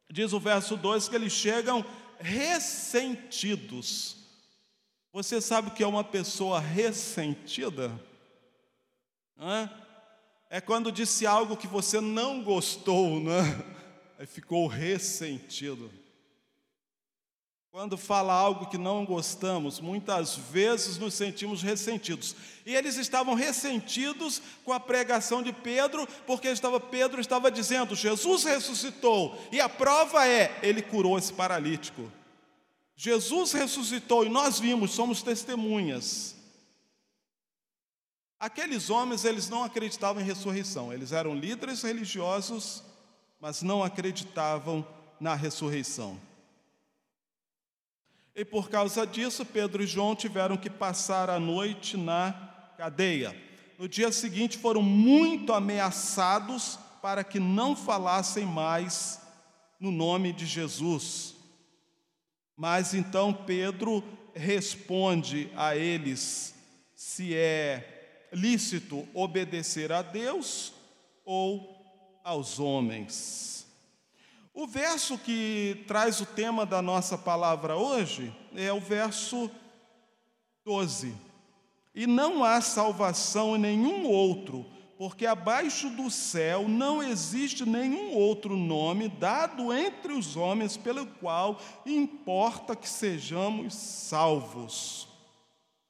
Diz 0.09 0.31
o 0.31 0.39
verso 0.39 0.77
2 0.77 1.09
que 1.09 1.15
eles 1.15 1.33
chegam 1.33 1.85
ressentidos. 2.17 4.15
Você 5.11 5.41
sabe 5.41 5.67
o 5.67 5.71
que 5.71 5.83
é 5.83 5.87
uma 5.87 6.05
pessoa 6.05 6.61
ressentida? 6.61 7.91
É 10.49 10.61
quando 10.61 10.91
disse 10.91 11.25
algo 11.25 11.57
que 11.57 11.67
você 11.67 11.99
não 11.99 12.43
gostou, 12.43 13.19
né? 13.19 13.63
Aí 14.17 14.25
ficou 14.25 14.67
ressentido. 14.67 15.91
Quando 17.75 17.97
fala 17.97 18.33
algo 18.33 18.67
que 18.67 18.77
não 18.77 19.03
gostamos, 19.03 19.81
muitas 19.81 20.37
vezes 20.37 20.97
nos 20.97 21.13
sentimos 21.13 21.61
ressentidos. 21.61 22.33
E 22.65 22.73
eles 22.73 22.95
estavam 22.95 23.33
ressentidos 23.33 24.41
com 24.63 24.71
a 24.71 24.79
pregação 24.79 25.43
de 25.43 25.51
Pedro, 25.51 26.07
porque 26.25 26.47
estava, 26.47 26.79
Pedro 26.79 27.19
estava 27.19 27.51
dizendo: 27.51 27.93
Jesus 27.93 28.45
ressuscitou, 28.45 29.37
e 29.51 29.59
a 29.59 29.67
prova 29.67 30.25
é, 30.25 30.57
ele 30.63 30.81
curou 30.81 31.17
esse 31.17 31.33
paralítico. 31.33 32.09
Jesus 32.95 33.51
ressuscitou 33.51 34.25
e 34.25 34.29
nós 34.29 34.57
vimos, 34.57 34.91
somos 34.91 35.21
testemunhas. 35.21 36.34
Aqueles 38.45 38.91
homens, 38.91 39.25
eles 39.25 39.49
não 39.49 39.63
acreditavam 39.63 40.21
em 40.21 40.25
ressurreição, 40.25 40.93
eles 40.93 41.11
eram 41.11 41.33
líderes 41.33 41.81
religiosos, 41.81 42.83
mas 43.39 43.63
não 43.63 43.83
acreditavam 43.83 44.87
na 45.19 45.33
ressurreição. 45.33 46.21
E 48.35 48.45
por 48.45 48.69
causa 48.69 49.03
disso, 49.07 49.43
Pedro 49.43 49.81
e 49.81 49.87
João 49.87 50.15
tiveram 50.15 50.57
que 50.57 50.69
passar 50.69 51.27
a 51.27 51.39
noite 51.39 51.97
na 51.97 52.33
cadeia. 52.77 53.35
No 53.79 53.89
dia 53.89 54.11
seguinte, 54.11 54.59
foram 54.59 54.83
muito 54.83 55.51
ameaçados 55.51 56.77
para 57.01 57.23
que 57.23 57.39
não 57.39 57.75
falassem 57.75 58.45
mais 58.45 59.19
no 59.79 59.89
nome 59.89 60.31
de 60.31 60.45
Jesus. 60.45 61.33
Mas 62.55 62.93
então 62.93 63.33
Pedro 63.33 64.03
responde 64.35 65.49
a 65.55 65.75
eles 65.75 66.53
se 66.93 67.33
é 67.33 67.94
lícito 68.35 69.07
obedecer 69.13 69.91
a 69.91 70.01
Deus 70.01 70.73
ou 71.23 72.21
aos 72.23 72.59
homens. 72.59 73.65
O 74.53 74.67
verso 74.67 75.17
que 75.17 75.83
traz 75.87 76.21
o 76.21 76.25
tema 76.25 76.65
da 76.65 76.81
nossa 76.81 77.17
palavra 77.17 77.75
hoje 77.75 78.33
é 78.55 78.71
o 78.71 78.79
verso 78.79 79.49
12. 80.63 81.13
E 81.93 82.07
não 82.07 82.43
há 82.43 82.61
salvação 82.61 83.55
em 83.55 83.59
nenhum 83.59 84.05
outro, 84.05 84.65
porque 84.97 85.25
abaixo 85.25 85.89
do 85.89 86.09
céu 86.09 86.67
não 86.67 87.03
existe 87.03 87.65
nenhum 87.65 88.13
outro 88.13 88.55
nome 88.55 89.09
dado 89.09 89.73
entre 89.73 90.13
os 90.13 90.37
homens 90.37 90.77
pelo 90.77 91.05
qual 91.05 91.59
importa 91.85 92.75
que 92.75 92.87
sejamos 92.87 93.75
salvos. 93.75 95.14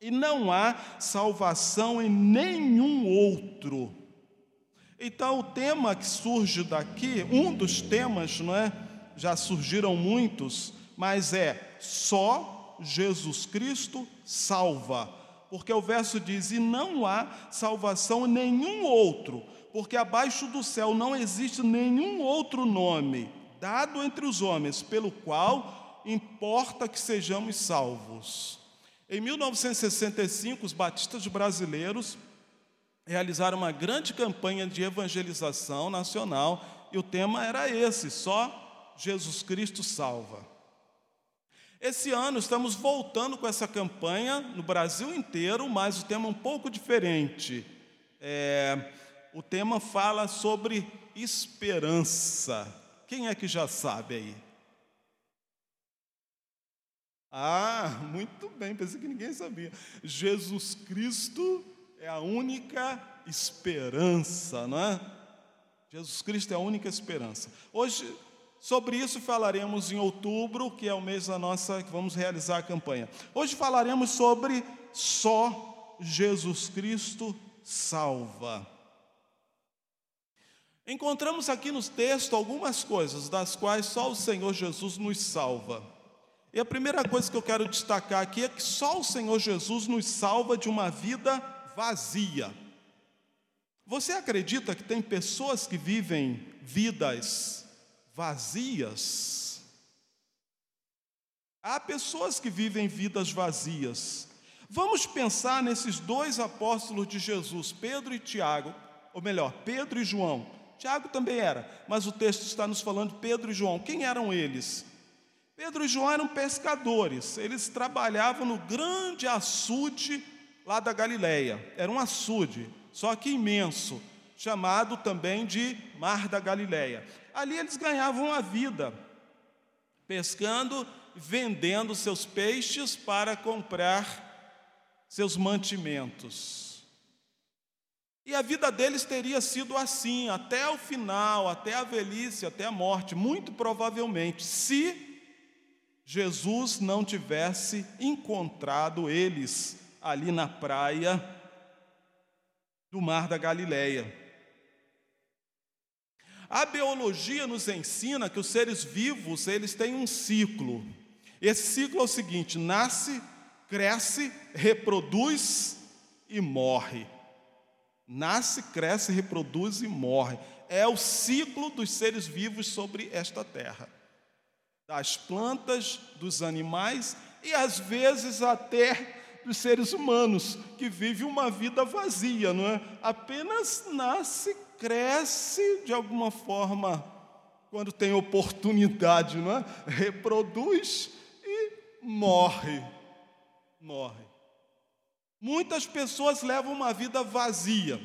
E 0.06 0.12
não 0.12 0.52
há 0.52 0.76
salvação 1.00 2.02
em 2.02 2.10
nenhum 2.10 3.08
outro. 3.08 3.92
Então, 5.00 5.40
o 5.40 5.44
tema 5.44 5.96
que 5.96 6.06
surge 6.06 6.64
daqui, 6.64 7.26
um 7.32 7.54
dos 7.54 7.82
temas, 7.82 8.40
não 8.40 8.56
é? 8.56 8.72
Já 9.18 9.36
surgiram 9.36 9.96
muitos, 9.96 10.74
mas 10.96 11.34
é 11.34 11.78
só 11.80 12.78
Jesus 12.82 13.46
Cristo 13.46 14.08
salva 14.24 15.26
porque 15.50 15.72
o 15.72 15.82
verso 15.82 16.20
diz: 16.20 16.52
E 16.52 16.60
não 16.60 17.06
há 17.06 17.28
salvação 17.50 18.26
em 18.26 18.30
nenhum 18.30 18.84
outro, 18.84 19.42
porque 19.72 19.96
abaixo 19.96 20.48
do 20.48 20.62
céu 20.62 20.94
não 20.94 21.16
existe 21.16 21.64
nenhum 21.64 22.22
outro 22.22 22.66
nome 22.66 23.30
dado 23.60 24.04
entre 24.04 24.26
os 24.26 24.42
homens 24.42 24.82
pelo 24.82 25.10
qual 25.10 26.02
importa 26.06 26.88
que 26.88 27.00
sejamos 27.00 27.56
salvos. 27.56 28.65
Em 29.08 29.22
1965, 29.22 30.66
os 30.66 30.74
batistas 30.74 31.28
brasileiros 31.28 32.18
realizaram 33.06 33.60
uma 33.60 33.72
grande 33.72 34.14
campanha 34.14 34.66
de 34.66 34.82
evangelização 34.82 35.92
nacional 35.92 36.90
e 36.92 36.98
o 36.98 37.04
tema 37.04 37.46
era 37.46 37.70
esse: 37.70 38.10
só 38.10 38.94
Jesus 38.98 39.44
Cristo 39.44 39.84
salva. 39.84 40.44
Esse 41.80 42.10
ano 42.12 42.40
estamos 42.40 42.74
voltando 42.74 43.38
com 43.38 43.48
essa 43.48 43.68
campanha 43.68 44.40
no 44.40 44.64
Brasil 44.64 45.14
inteiro, 45.14 45.70
mas 45.70 46.02
o 46.02 46.06
tema 46.06 46.26
é 46.26 46.30
um 46.30 46.34
pouco 46.34 46.68
diferente. 46.68 47.64
É, 48.20 48.92
o 49.36 49.44
tema 49.44 49.80
fala 49.80 50.28
sobre 50.28 50.92
esperança. 51.16 52.68
Quem 53.08 53.28
é 53.28 53.36
que 53.36 53.48
já 53.48 53.68
sabe 53.68 54.16
aí? 54.16 54.45
Ah, 57.38 58.00
muito 58.14 58.48
bem, 58.58 58.74
pensei 58.74 58.98
que 58.98 59.10
ninguém 59.10 59.34
sabia. 59.34 59.70
Jesus 60.02 60.74
Cristo 60.74 61.66
é 62.00 62.08
a 62.08 62.20
única 62.20 62.98
esperança, 63.28 64.66
não 64.66 64.80
é? 64.80 65.02
Jesus 65.92 66.22
Cristo 66.22 66.54
é 66.54 66.56
a 66.56 66.60
única 66.60 66.88
esperança. 66.88 67.52
Hoje 67.74 68.10
Sobre 68.58 68.98
isso 68.98 69.22
falaremos 69.22 69.92
em 69.92 70.00
outubro, 70.00 70.72
que 70.72 70.88
é 70.88 70.94
o 70.94 71.00
mês 71.00 71.28
da 71.28 71.38
nossa 71.38 71.84
que 71.84 71.92
vamos 71.92 72.16
realizar 72.16 72.58
a 72.58 72.64
campanha. 72.64 73.08
Hoje 73.32 73.54
falaremos 73.54 74.10
sobre 74.10 74.64
só 74.92 75.96
Jesus 76.00 76.68
Cristo 76.70 77.36
salva. 77.64 78.66
Encontramos 80.88 81.48
aqui 81.48 81.72
nos 81.72 81.90
textos 81.90 82.34
algumas 82.34 82.84
coisas 82.84 83.30
das 83.30 83.56
quais 83.56 83.86
só 83.86 84.10
o 84.10 84.16
Senhor 84.16 84.52
Jesus 84.52 84.98
nos 84.98 85.20
salva. 85.20 85.95
E 86.56 86.60
a 86.62 86.64
primeira 86.64 87.04
coisa 87.04 87.30
que 87.30 87.36
eu 87.36 87.42
quero 87.42 87.68
destacar 87.68 88.22
aqui 88.22 88.46
é 88.46 88.48
que 88.48 88.64
só 88.64 89.02
o 89.02 89.04
Senhor 89.04 89.38
Jesus 89.40 89.88
nos 89.88 90.06
salva 90.06 90.58
de 90.58 90.70
uma 90.70 90.90
vida 90.90 91.38
vazia. 91.76 92.50
Você 93.86 94.14
acredita 94.14 94.74
que 94.74 94.82
tem 94.82 95.02
pessoas 95.02 95.68
que 95.68 95.78
vivem 95.78 96.48
vidas 96.62 97.66
vazias. 98.14 99.62
Há 101.62 101.78
pessoas 101.78 102.40
que 102.40 102.50
vivem 102.50 102.88
vidas 102.88 103.34
vazias. 103.34 104.30
Vamos 104.70 105.06
pensar 105.06 105.62
nesses 105.62 106.00
dois 106.00 106.40
apóstolos 106.40 107.06
de 107.06 107.20
Jesus, 107.20 107.74
Pedro 107.74 108.16
e 108.16 108.20
Tiago, 108.20 108.74
ou 109.14 109.22
melhor, 109.22 109.52
Pedro 109.66 110.00
e 110.00 110.06
João. 110.06 110.50
Tiago 110.80 111.10
também 111.10 111.38
era, 111.38 111.70
mas 111.86 112.08
o 112.08 112.14
texto 112.14 112.44
está 112.44 112.66
nos 112.66 112.80
falando 112.80 113.12
de 113.12 113.20
Pedro 113.20 113.52
e 113.52 113.54
João. 113.54 113.78
Quem 113.78 114.06
eram 114.06 114.32
eles? 114.32 114.86
Pedro 115.56 115.86
e 115.86 115.88
João 115.88 116.12
eram 116.12 116.28
pescadores, 116.28 117.38
eles 117.38 117.70
trabalhavam 117.70 118.46
no 118.46 118.58
grande 118.58 119.26
açude 119.26 120.24
lá 120.66 120.82
da 120.82 120.92
Galileia. 120.92 121.74
Era 121.78 121.90
um 121.90 121.98
açude, 121.98 122.70
só 122.92 123.16
que 123.16 123.30
imenso, 123.30 124.02
chamado 124.36 124.98
também 124.98 125.46
de 125.46 125.78
Mar 125.98 126.28
da 126.28 126.40
Galileia. 126.40 127.06
ali 127.34 127.58
eles 127.58 127.78
ganhavam 127.78 128.34
a 128.34 128.42
vida, 128.42 128.94
pescando, 130.06 130.86
vendendo 131.16 131.96
seus 131.96 132.26
peixes 132.26 132.96
para 132.96 133.38
comprar 133.38 134.24
seus 135.08 135.38
mantimentos. 135.38 136.84
E 138.26 138.36
a 138.36 138.42
vida 138.42 138.72
deles 138.72 139.06
teria 139.06 139.40
sido 139.40 139.78
assim, 139.78 140.30
até 140.30 140.68
o 140.68 140.78
final, 140.78 141.48
até 141.48 141.76
a 141.76 141.84
velhice, 141.84 142.46
até 142.46 142.66
a 142.66 142.72
morte, 142.72 143.16
muito 143.16 143.54
provavelmente, 143.54 144.44
se 144.44 145.05
Jesus 146.06 146.80
não 146.80 147.04
tivesse 147.04 147.84
encontrado 148.00 149.10
eles 149.10 149.78
ali 150.00 150.32
na 150.32 150.48
praia 150.48 151.24
do 152.92 153.02
Mar 153.02 153.28
da 153.28 153.40
Galileia. 153.40 154.14
A 156.48 156.64
biologia 156.64 157.48
nos 157.48 157.68
ensina 157.68 158.30
que 158.30 158.40
os 158.40 158.46
seres 158.46 158.84
vivos, 158.84 159.48
eles 159.48 159.74
têm 159.74 159.96
um 159.96 160.06
ciclo. 160.06 160.86
Esse 161.42 161.74
ciclo 161.74 162.00
é 162.00 162.04
o 162.04 162.08
seguinte: 162.08 162.60
nasce, 162.60 163.20
cresce, 163.68 164.32
reproduz 164.54 165.78
e 166.30 166.40
morre. 166.40 167.08
Nasce, 168.08 168.62
cresce, 168.62 169.12
reproduz 169.12 169.82
e 169.82 169.88
morre. 169.88 170.38
É 170.70 170.88
o 170.88 170.96
ciclo 170.96 171.72
dos 171.72 171.90
seres 171.90 172.28
vivos 172.28 172.68
sobre 172.68 173.10
esta 173.12 173.44
terra. 173.44 173.90
Das 174.88 175.18
plantas, 175.18 176.00
dos 176.18 176.42
animais 176.42 177.18
e 177.44 177.54
às 177.54 177.80
vezes 177.80 178.42
até 178.42 179.24
dos 179.46 179.58
seres 179.58 179.94
humanos, 179.94 180.58
que 180.78 180.90
vive 180.90 181.24
uma 181.24 181.52
vida 181.52 181.86
vazia, 181.86 182.52
não 182.52 182.66
é? 182.66 182.82
Apenas 183.02 183.86
nasce, 183.94 184.56
cresce 184.80 185.84
de 185.86 185.94
alguma 185.94 186.32
forma, 186.32 187.04
quando 187.70 187.92
tem 187.92 188.12
oportunidade, 188.12 189.38
não 189.38 189.58
é? 189.58 189.66
Reproduz 189.86 191.12
e 191.44 191.72
morre. 192.02 192.84
Morre. 193.80 194.26
Muitas 195.40 195.86
pessoas 195.86 196.42
levam 196.42 196.74
uma 196.74 196.92
vida 196.92 197.24
vazia, 197.24 198.02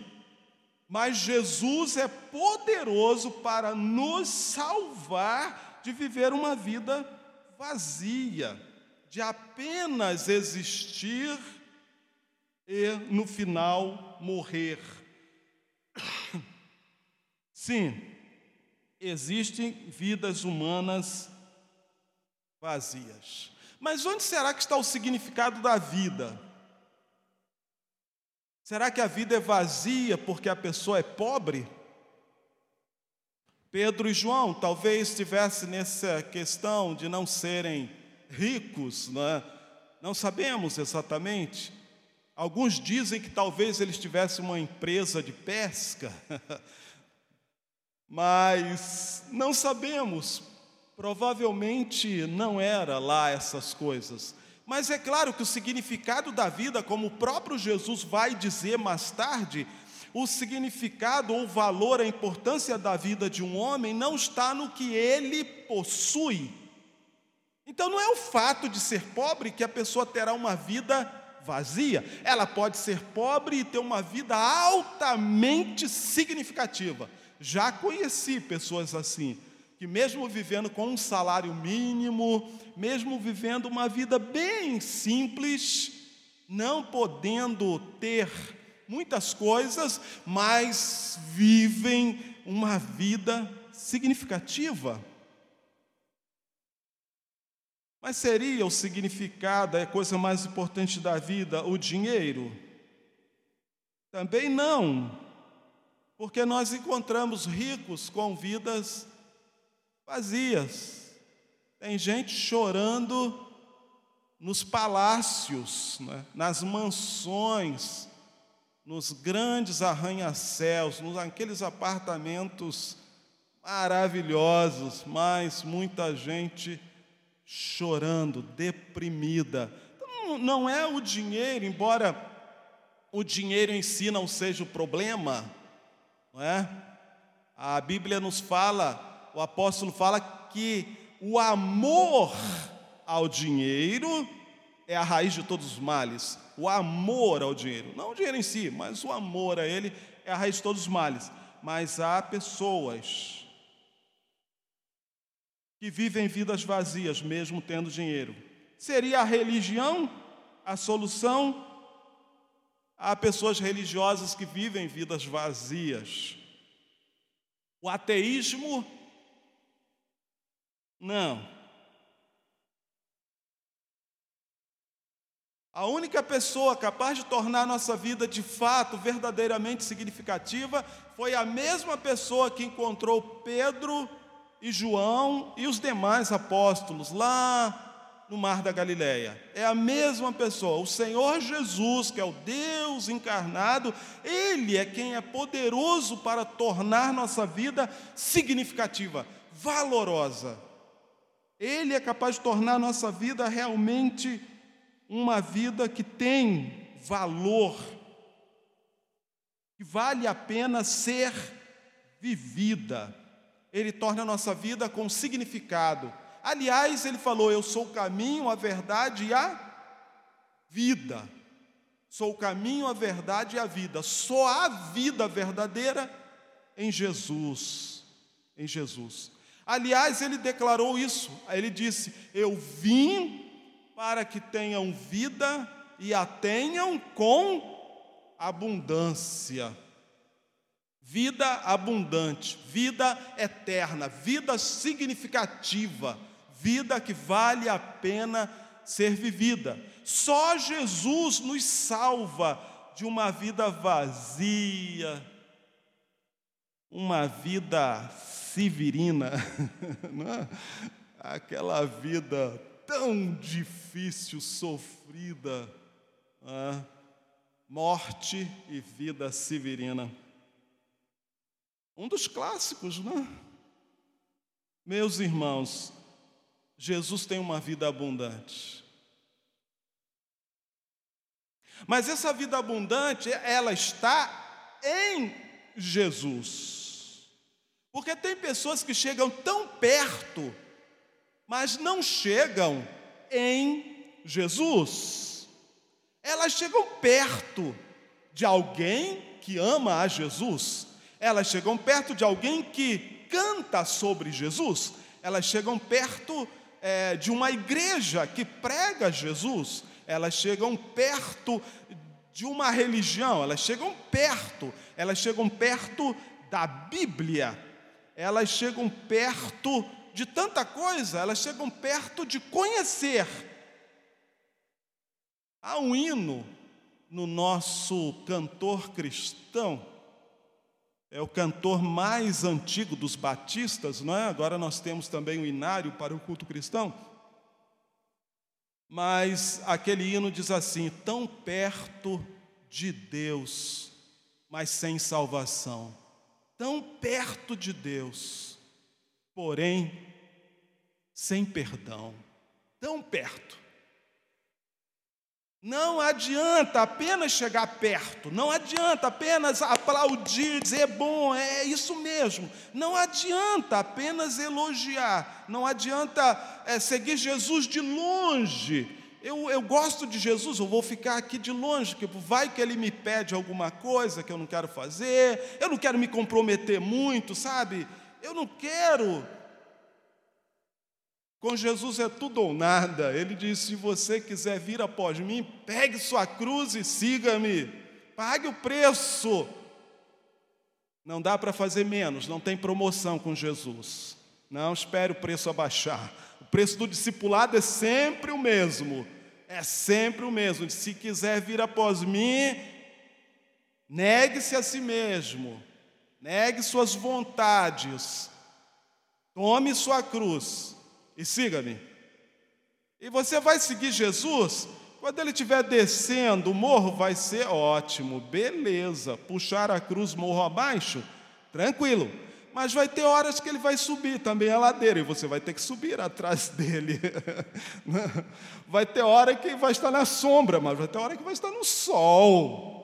mas 0.87 1.17
Jesus 1.17 1.97
é 1.97 2.07
poderoso 2.07 3.31
para 3.31 3.75
nos 3.75 4.29
salvar 4.29 5.70
de 5.83 5.93
viver 5.93 6.33
uma 6.33 6.55
vida 6.55 7.07
vazia, 7.59 8.61
de 9.09 9.21
apenas 9.21 10.29
existir 10.29 11.39
e 12.67 12.93
no 13.11 13.27
final 13.27 14.19
morrer. 14.21 14.79
Sim, 17.53 18.01
existem 19.01 19.73
vidas 19.91 20.45
humanas 20.45 21.29
vazias. 22.61 23.51
Mas 23.79 24.05
onde 24.05 24.23
será 24.23 24.53
que 24.53 24.61
está 24.61 24.77
o 24.77 24.85
significado 24.85 25.63
da 25.63 25.79
vida? 25.79 26.39
Será 28.63 28.91
que 28.91 29.01
a 29.01 29.07
vida 29.07 29.37
é 29.37 29.41
vazia 29.41 30.17
porque 30.17 30.49
a 30.49 30.55
pessoa 30.55 30.99
é 30.99 31.03
pobre? 31.03 31.67
Pedro 33.73 34.09
e 34.09 34.13
João 34.13 34.53
talvez 34.53 35.11
estivessem 35.11 35.69
nessa 35.69 36.23
questão 36.25 36.93
de 36.93 37.09
não 37.09 37.25
serem 37.25 37.89
ricos, 38.29 39.09
não, 39.09 39.23
é? 39.23 39.45
não 40.03 40.13
sabemos 40.13 40.77
exatamente. 40.77 41.73
Alguns 42.35 42.81
dizem 42.81 43.21
que 43.21 43.31
talvez 43.31 43.81
eles 43.81 43.97
tivessem 43.97 44.45
uma 44.45 44.59
empresa 44.59 45.23
de 45.23 45.31
pesca. 45.31 46.13
mas 48.09 49.23
não 49.31 49.55
sabemos. 49.55 50.43
Provavelmente 50.97 52.27
não 52.27 52.61
era 52.61 52.99
lá 52.99 53.31
essas 53.31 53.73
coisas. 53.73 54.35
Mas 54.67 54.91
é 54.91 54.99
claro 54.99 55.33
que 55.33 55.43
o 55.43 55.47
significado 55.47 56.33
da 56.33 56.49
vida, 56.49 56.83
como 56.83 57.07
o 57.07 57.11
próprio 57.13 57.57
Jesus 57.57 58.03
vai 58.03 58.35
dizer 58.35 58.77
mais 58.77 59.11
tarde, 59.13 59.67
o 60.13 60.27
significado 60.27 61.33
ou 61.33 61.47
valor, 61.47 62.01
a 62.01 62.07
importância 62.07 62.77
da 62.77 62.97
vida 62.97 63.31
de 63.31 63.43
um 63.43 63.57
homem 63.57 63.95
não 63.95 64.15
está 64.15 64.55
no 64.55 64.71
que 64.71 64.93
ele 64.93 65.45
possui. 65.45 66.53
Então 67.67 67.89
não 67.89 68.01
é 68.01 68.09
o 68.09 68.17
fato 68.17 68.69
de 68.69 68.81
ser 68.81 69.03
pobre 69.15 69.51
que 69.53 69.63
a 69.63 69.69
pessoa 69.69 70.05
terá 70.05 70.33
uma 70.33 70.57
vida 70.57 71.11
vazia. 71.45 72.05
Ela 72.25 72.47
pode 72.47 72.77
ser 72.77 73.01
pobre 73.15 73.59
e 73.61 73.65
ter 73.65 73.79
uma 73.79 74.03
vida 74.03 74.37
altamente 74.37 75.89
significativa. 75.89 77.09
Já 77.39 77.71
conheci 77.71 78.41
pessoas 78.41 78.95
assim, 78.95 79.39
que 79.79 79.87
mesmo 79.87 80.29
vivendo 80.29 80.69
com 80.69 80.89
um 80.89 80.97
salário 80.97 81.55
mínimo, 81.55 82.51
mesmo 82.77 83.19
vivendo 83.19 83.67
uma 83.67 83.89
vida 83.89 84.19
bem 84.19 84.81
simples, 84.81 85.93
não 86.49 86.83
podendo 86.83 87.79
ter 88.01 88.29
muitas 88.91 89.33
coisas, 89.33 90.01
mas 90.27 91.17
vivem 91.33 92.37
uma 92.45 92.77
vida 92.77 93.49
significativa. 93.73 95.01
Mas 98.03 98.17
seria 98.17 98.67
o 98.67 98.71
significado, 98.71 99.77
a 99.77 99.87
coisa 99.87 100.19
mais 100.19 100.45
importante 100.45 100.99
da 100.99 101.19
vida, 101.19 101.65
o 101.65 101.79
dinheiro? 101.79 102.51
Também 104.11 104.49
não 104.49 105.19
porque 106.21 106.45
nós 106.45 106.75
encontramos 106.75 107.47
ricos 107.47 108.11
com 108.11 108.37
vidas 108.37 109.07
vazias. 110.05 111.13
Tem 111.79 111.97
gente 111.97 112.31
chorando 112.31 113.47
nos 114.39 114.63
palácios, 114.63 115.97
né? 116.01 116.27
nas 116.35 116.63
mansões, 116.63 118.10
nos 118.91 119.13
grandes 119.13 119.83
arranha-céus, 119.83 120.99
naqueles 121.01 121.63
apartamentos 121.63 122.97
maravilhosos, 123.65 125.05
mas 125.07 125.63
muita 125.63 126.17
gente 126.17 126.83
chorando, 127.47 128.43
deprimida. 128.43 129.73
Então, 129.95 130.39
não 130.39 130.69
é 130.69 130.85
o 130.89 131.01
dinheiro, 131.01 131.65
embora 131.65 132.17
o 133.13 133.23
dinheiro 133.23 133.71
em 133.71 133.81
si 133.81 134.11
não 134.11 134.27
seja 134.27 134.65
o 134.65 134.67
problema, 134.67 135.45
não 136.35 136.43
é? 136.43 136.69
A 137.57 137.81
Bíblia 137.81 138.19
nos 138.19 138.41
fala, 138.41 139.31
o 139.37 139.41
apóstolo 139.41 139.93
fala 139.93 140.19
que 140.21 140.99
o 141.21 141.39
amor 141.39 142.33
ao 143.07 143.29
dinheiro 143.29 144.29
é 144.89 144.97
a 144.97 145.05
raiz 145.05 145.33
de 145.33 145.45
todos 145.45 145.75
os 145.75 145.79
males. 145.79 146.37
O 146.61 146.69
amor 146.69 147.43
ao 147.43 147.55
dinheiro, 147.55 147.97
não 147.97 148.11
o 148.11 148.15
dinheiro 148.15 148.37
em 148.37 148.43
si, 148.43 148.71
mas 148.71 149.03
o 149.03 149.11
amor 149.11 149.59
a 149.59 149.67
ele 149.67 149.91
é 150.27 150.31
a 150.31 150.37
raiz 150.37 150.57
de 150.57 150.63
todos 150.63 150.83
os 150.83 150.89
males. 150.89 151.33
Mas 151.63 151.99
há 151.99 152.21
pessoas 152.21 153.47
que 155.79 155.91
vivem 155.91 156.29
vidas 156.29 156.63
vazias, 156.63 157.23
mesmo 157.23 157.63
tendo 157.63 157.91
dinheiro. 157.91 158.37
Seria 158.77 159.21
a 159.21 159.25
religião 159.25 160.11
a 160.63 160.77
solução? 160.77 161.67
Há 162.95 163.17
pessoas 163.17 163.59
religiosas 163.59 164.35
que 164.35 164.45
vivem 164.45 164.87
vidas 164.87 165.25
vazias. 165.25 166.37
O 167.81 167.89
ateísmo, 167.89 168.87
não. 171.01 171.60
A 175.73 175.87
única 175.87 176.21
pessoa 176.21 176.75
capaz 176.75 177.17
de 177.17 177.25
tornar 177.25 177.65
nossa 177.65 177.97
vida 177.97 178.27
de 178.27 178.43
fato 178.43 178.97
verdadeiramente 178.97 179.85
significativa 179.85 180.85
foi 181.17 181.33
a 181.33 181.45
mesma 181.45 181.97
pessoa 181.97 182.51
que 182.51 182.65
encontrou 182.65 183.23
Pedro 183.45 184.09
e 184.61 184.73
João 184.73 185.55
e 185.57 185.69
os 185.69 185.79
demais 185.79 186.33
apóstolos 186.33 187.13
lá 187.13 188.27
no 188.29 188.37
mar 188.37 188.63
da 188.63 188.73
Galileia. 188.73 189.41
É 189.55 189.65
a 189.65 189.75
mesma 189.75 190.33
pessoa, 190.33 190.83
o 190.83 190.87
Senhor 190.87 191.41
Jesus, 191.41 192.11
que 192.11 192.21
é 192.21 192.25
o 192.25 192.33
Deus 192.33 193.09
encarnado, 193.09 193.95
ele 194.25 194.77
é 194.77 194.85
quem 194.85 195.15
é 195.15 195.21
poderoso 195.21 196.17
para 196.17 196.45
tornar 196.45 197.13
nossa 197.13 197.47
vida 197.47 197.89
significativa, 198.17 199.25
valorosa. 199.53 200.59
Ele 201.61 201.95
é 201.95 202.01
capaz 202.01 202.37
de 202.37 202.41
tornar 202.41 202.77
nossa 202.77 203.13
vida 203.13 203.49
realmente 203.49 204.50
uma 205.11 205.41
vida 205.41 205.89
que 205.89 206.05
tem 206.05 206.89
valor, 207.03 207.77
que 209.77 209.83
vale 209.83 210.29
a 210.29 210.35
pena 210.35 210.85
ser 210.85 211.33
vivida. 212.21 213.13
Ele 213.73 213.91
torna 213.91 214.23
a 214.23 214.25
nossa 214.25 214.55
vida 214.55 214.89
com 214.89 215.09
significado. 215.09 216.13
Aliás, 216.45 217.05
ele 217.05 217.19
falou: 217.19 217.51
Eu 217.51 217.63
sou 217.63 217.87
o 217.87 217.93
caminho, 217.93 218.49
a 218.49 218.55
verdade 218.55 219.25
e 219.25 219.35
a 219.35 219.59
vida. 220.69 221.29
Sou 222.09 222.31
o 222.31 222.37
caminho, 222.37 222.87
a 222.87 222.93
verdade 222.93 223.57
e 223.57 223.59
a 223.59 223.67
vida. 223.67 224.03
Só 224.03 224.47
há 224.47 224.69
vida 224.93 225.27
verdadeira 225.27 226.09
em 226.77 226.93
Jesus. 226.93 228.05
em 228.57 228.67
Jesus. 228.67 229.33
Aliás, 229.67 230.23
ele 230.23 230.39
declarou 230.39 230.97
isso. 230.97 231.31
Ele 231.49 231.71
disse: 231.71 232.15
Eu 232.33 232.57
vim 232.57 233.50
para 234.01 234.25
que 234.25 234.41
tenham 234.41 234.95
vida 234.95 235.71
e 235.99 236.15
a 236.15 236.25
tenham 236.25 236.99
com 236.99 238.35
abundância. 238.39 239.77
Vida 241.03 241.47
abundante, 241.57 242.59
vida 242.67 243.19
eterna, 243.37 244.09
vida 244.09 244.57
significativa, 244.57 246.19
vida 246.59 246.99
que 246.99 247.13
vale 247.13 247.69
a 247.69 247.79
pena 247.79 248.51
ser 248.87 249.11
vivida. 249.11 249.79
Só 250.03 250.57
Jesus 250.57 251.39
nos 251.41 251.63
salva 251.63 252.59
de 252.97 253.05
uma 253.05 253.31
vida 253.31 253.69
vazia, 253.69 255.23
uma 256.91 257.27
vida 257.27 258.09
severina, 258.19 259.33
é? 260.27 260.49
aquela 261.21 261.85
vida 261.85 262.70
tão 262.91 263.37
difícil, 263.37 264.41
sofrida, 264.41 265.73
é? 266.43 266.85
morte 267.69 268.51
e 268.69 268.81
vida 268.81 269.31
severina. 269.31 270.11
Um 271.97 272.09
dos 272.09 272.27
clássicos, 272.27 272.99
né? 272.99 273.29
Meus 274.85 275.21
irmãos, 275.21 275.93
Jesus 276.77 277.27
tem 277.27 277.39
uma 277.39 277.61
vida 277.61 277.87
abundante. 277.87 278.85
Mas 281.87 282.09
essa 282.09 282.33
vida 282.33 282.59
abundante, 282.59 283.33
ela 283.33 283.73
está 283.73 284.81
em 284.83 285.33
Jesus. 285.77 287.31
Porque 287.93 288.17
tem 288.17 288.35
pessoas 288.35 288.83
que 288.83 288.93
chegam 288.93 289.31
tão 289.31 289.69
perto, 289.79 290.53
mas 291.51 291.79
não 291.79 292.01
chegam 292.01 292.87
em 293.29 294.07
Jesus. 294.25 295.49
Elas 296.23 296.53
chegam 296.53 296.87
perto 297.01 297.75
de 298.33 298.45
alguém 298.45 299.21
que 299.41 299.59
ama 299.59 300.01
a 300.01 300.07
Jesus, 300.07 300.87
elas 301.19 301.49
chegam 301.49 301.77
perto 301.77 302.15
de 302.15 302.23
alguém 302.23 302.63
que 302.63 303.27
canta 303.29 303.85
sobre 303.85 304.31
Jesus, 304.31 304.93
elas 305.25 305.45
chegam 305.45 305.77
perto 305.77 306.47
é, 306.81 307.17
de 307.17 307.33
uma 307.33 307.51
igreja 307.51 308.29
que 308.29 308.45
prega 308.45 309.11
Jesus, 309.11 309.83
elas 310.07 310.35
chegam 310.35 310.77
perto 310.77 311.61
de 312.33 312.45
uma 312.45 312.71
religião, 312.71 313.43
elas 313.43 313.59
chegam 313.59 313.93
perto, 314.09 314.73
elas 314.97 315.19
chegam 315.19 315.49
perto 315.49 316.15
da 316.49 316.65
Bíblia, 316.69 317.59
elas 318.15 318.49
chegam 318.51 318.89
perto 318.89 319.85
de 320.15 320.27
tanta 320.27 320.65
coisa, 320.65 321.19
elas 321.19 321.39
chegam 321.39 321.69
perto 321.69 322.25
de 322.27 322.41
conhecer. 322.41 323.27
Há 325.63 325.79
um 325.79 325.95
hino 325.95 326.47
no 327.11 327.27
nosso 327.27 328.15
cantor 328.27 328.91
cristão 328.93 329.87
é 331.11 331.21
o 331.21 331.27
cantor 331.27 331.83
mais 331.83 332.45
antigo 332.45 332.95
dos 332.95 333.17
batistas, 333.17 334.01
não 334.01 334.17
é? 334.17 334.27
Agora 334.27 334.57
nós 334.57 334.79
temos 334.79 335.09
também 335.09 335.41
o 335.41 335.47
inário 335.47 335.91
para 335.93 336.15
o 336.15 336.21
culto 336.21 336.47
cristão. 336.47 336.95
Mas 338.89 339.61
aquele 339.67 340.05
hino 340.05 340.31
diz 340.31 340.53
assim: 340.53 340.89
tão 341.05 341.27
perto 341.27 342.25
de 342.69 342.93
Deus, 342.93 343.91
mas 344.49 344.71
sem 344.71 345.01
salvação. 345.01 345.97
Tão 346.57 346.81
perto 346.81 347.57
de 347.57 347.73
Deus, 347.73 348.50
porém 349.41 349.91
sem 351.15 351.47
perdão. 351.47 352.13
Tão 352.79 353.01
perto. 353.01 353.59
Não 355.63 355.99
adianta 355.99 356.83
apenas 356.83 357.33
chegar 357.33 357.67
perto, 357.79 358.31
não 358.31 358.51
adianta 358.51 359.07
apenas 359.07 359.63
aplaudir, 359.63 360.61
dizer 360.63 360.87
bom, 360.89 361.35
é 361.35 361.65
isso 361.65 361.97
mesmo. 361.97 362.51
Não 362.75 362.95
adianta 362.95 363.79
apenas 363.79 364.39
elogiar, 364.39 365.47
não 365.49 365.67
adianta 365.67 366.63
é, 366.67 366.79
seguir 366.79 367.17
Jesus 367.17 367.67
de 367.67 367.81
longe. 367.81 368.95
Eu, 369.23 369.51
eu 369.51 369.63
gosto 369.63 370.07
de 370.07 370.19
Jesus, 370.19 370.59
eu 370.59 370.67
vou 370.67 370.83
ficar 370.83 371.17
aqui 371.17 371.39
de 371.39 371.51
longe, 371.51 371.97
que 371.97 372.07
vai 372.07 372.51
que 372.51 372.61
ele 372.61 372.77
me 372.77 372.91
pede 372.91 373.35
alguma 373.35 373.71
coisa 373.71 374.23
que 374.23 374.33
eu 374.33 374.39
não 374.39 374.47
quero 374.47 374.69
fazer, 374.69 375.59
eu 375.61 375.71
não 375.71 375.79
quero 375.79 375.99
me 375.99 376.09
comprometer 376.09 376.79
muito, 376.79 377.35
sabe? 377.35 377.87
Eu 378.23 378.35
não 378.35 378.47
quero 378.47 379.27
com 381.41 381.57
Jesus 381.57 381.99
é 381.99 382.09
tudo 382.09 382.43
ou 382.43 382.53
nada. 382.53 383.13
Ele 383.17 383.35
disse: 383.35 383.69
se 383.69 383.75
você 383.75 384.21
quiser 384.21 384.61
vir 384.61 384.83
após 384.83 385.19
mim, 385.19 385.43
pegue 385.65 385.99
sua 385.99 386.27
cruz 386.27 386.75
e 386.75 386.85
siga-me. 386.85 387.67
Pague 388.15 388.47
o 388.47 388.53
preço. 388.53 389.49
Não 391.05 391.21
dá 391.21 391.39
para 391.39 391.53
fazer 391.53 391.85
menos, 391.85 392.29
não 392.29 392.39
tem 392.39 392.57
promoção 392.57 393.19
com 393.19 393.35
Jesus. 393.35 394.17
Não 394.51 394.73
espere 394.73 395.13
o 395.13 395.17
preço 395.17 395.49
abaixar. 395.49 396.13
O 396.41 396.45
preço 396.45 396.77
do 396.77 396.87
discipulado 396.87 397.57
é 397.57 397.61
sempre 397.61 398.31
o 398.31 398.39
mesmo. 398.39 399.07
É 399.49 399.63
sempre 399.63 400.25
o 400.25 400.31
mesmo. 400.31 400.69
Se 400.69 400.93
quiser 400.93 401.41
vir 401.41 401.61
após 401.61 402.03
mim, 402.03 402.55
negue-se 403.89 404.55
a 404.55 404.63
si 404.63 404.81
mesmo. 404.81 405.63
Negue 406.21 406.63
suas 406.63 406.95
vontades. 406.95 408.29
Tome 409.35 409.75
sua 409.75 410.03
cruz 410.03 410.77
e 411.17 411.25
siga-me. 411.25 411.81
E 413.01 413.09
você 413.09 413.41
vai 413.41 413.59
seguir 413.59 413.91
Jesus, 413.91 414.69
quando 415.01 415.19
ele 415.19 415.31
estiver 415.31 415.63
descendo 415.63 416.51
o 416.51 416.55
morro, 416.55 416.95
vai 416.95 417.15
ser 417.15 417.47
ótimo, 417.47 418.21
beleza. 418.21 419.17
Puxar 419.17 419.71
a 419.71 419.81
cruz 419.81 420.15
morro 420.15 420.43
abaixo, 420.43 421.03
tranquilo. 421.51 422.11
Mas 422.53 422.75
vai 422.75 422.87
ter 422.87 423.03
horas 423.03 423.41
que 423.41 423.49
ele 423.49 423.59
vai 423.59 423.79
subir 423.79 424.19
também 424.19 424.51
a 424.51 424.59
ladeira 424.59 424.99
e 424.99 425.05
você 425.05 425.27
vai 425.27 425.41
ter 425.41 425.55
que 425.55 425.63
subir 425.63 426.01
atrás 426.01 426.49
dele. 426.57 427.01
vai 428.69 428.85
ter 428.85 429.03
hora 429.03 429.35
que 429.35 429.55
vai 429.55 429.73
estar 429.73 429.91
na 429.91 430.05
sombra, 430.05 430.61
mas 430.61 430.77
vai 430.77 430.89
ter 430.89 430.99
hora 430.99 431.17
que 431.17 431.23
vai 431.23 431.33
estar 431.33 431.51
no 431.51 431.65
sol. 431.65 432.80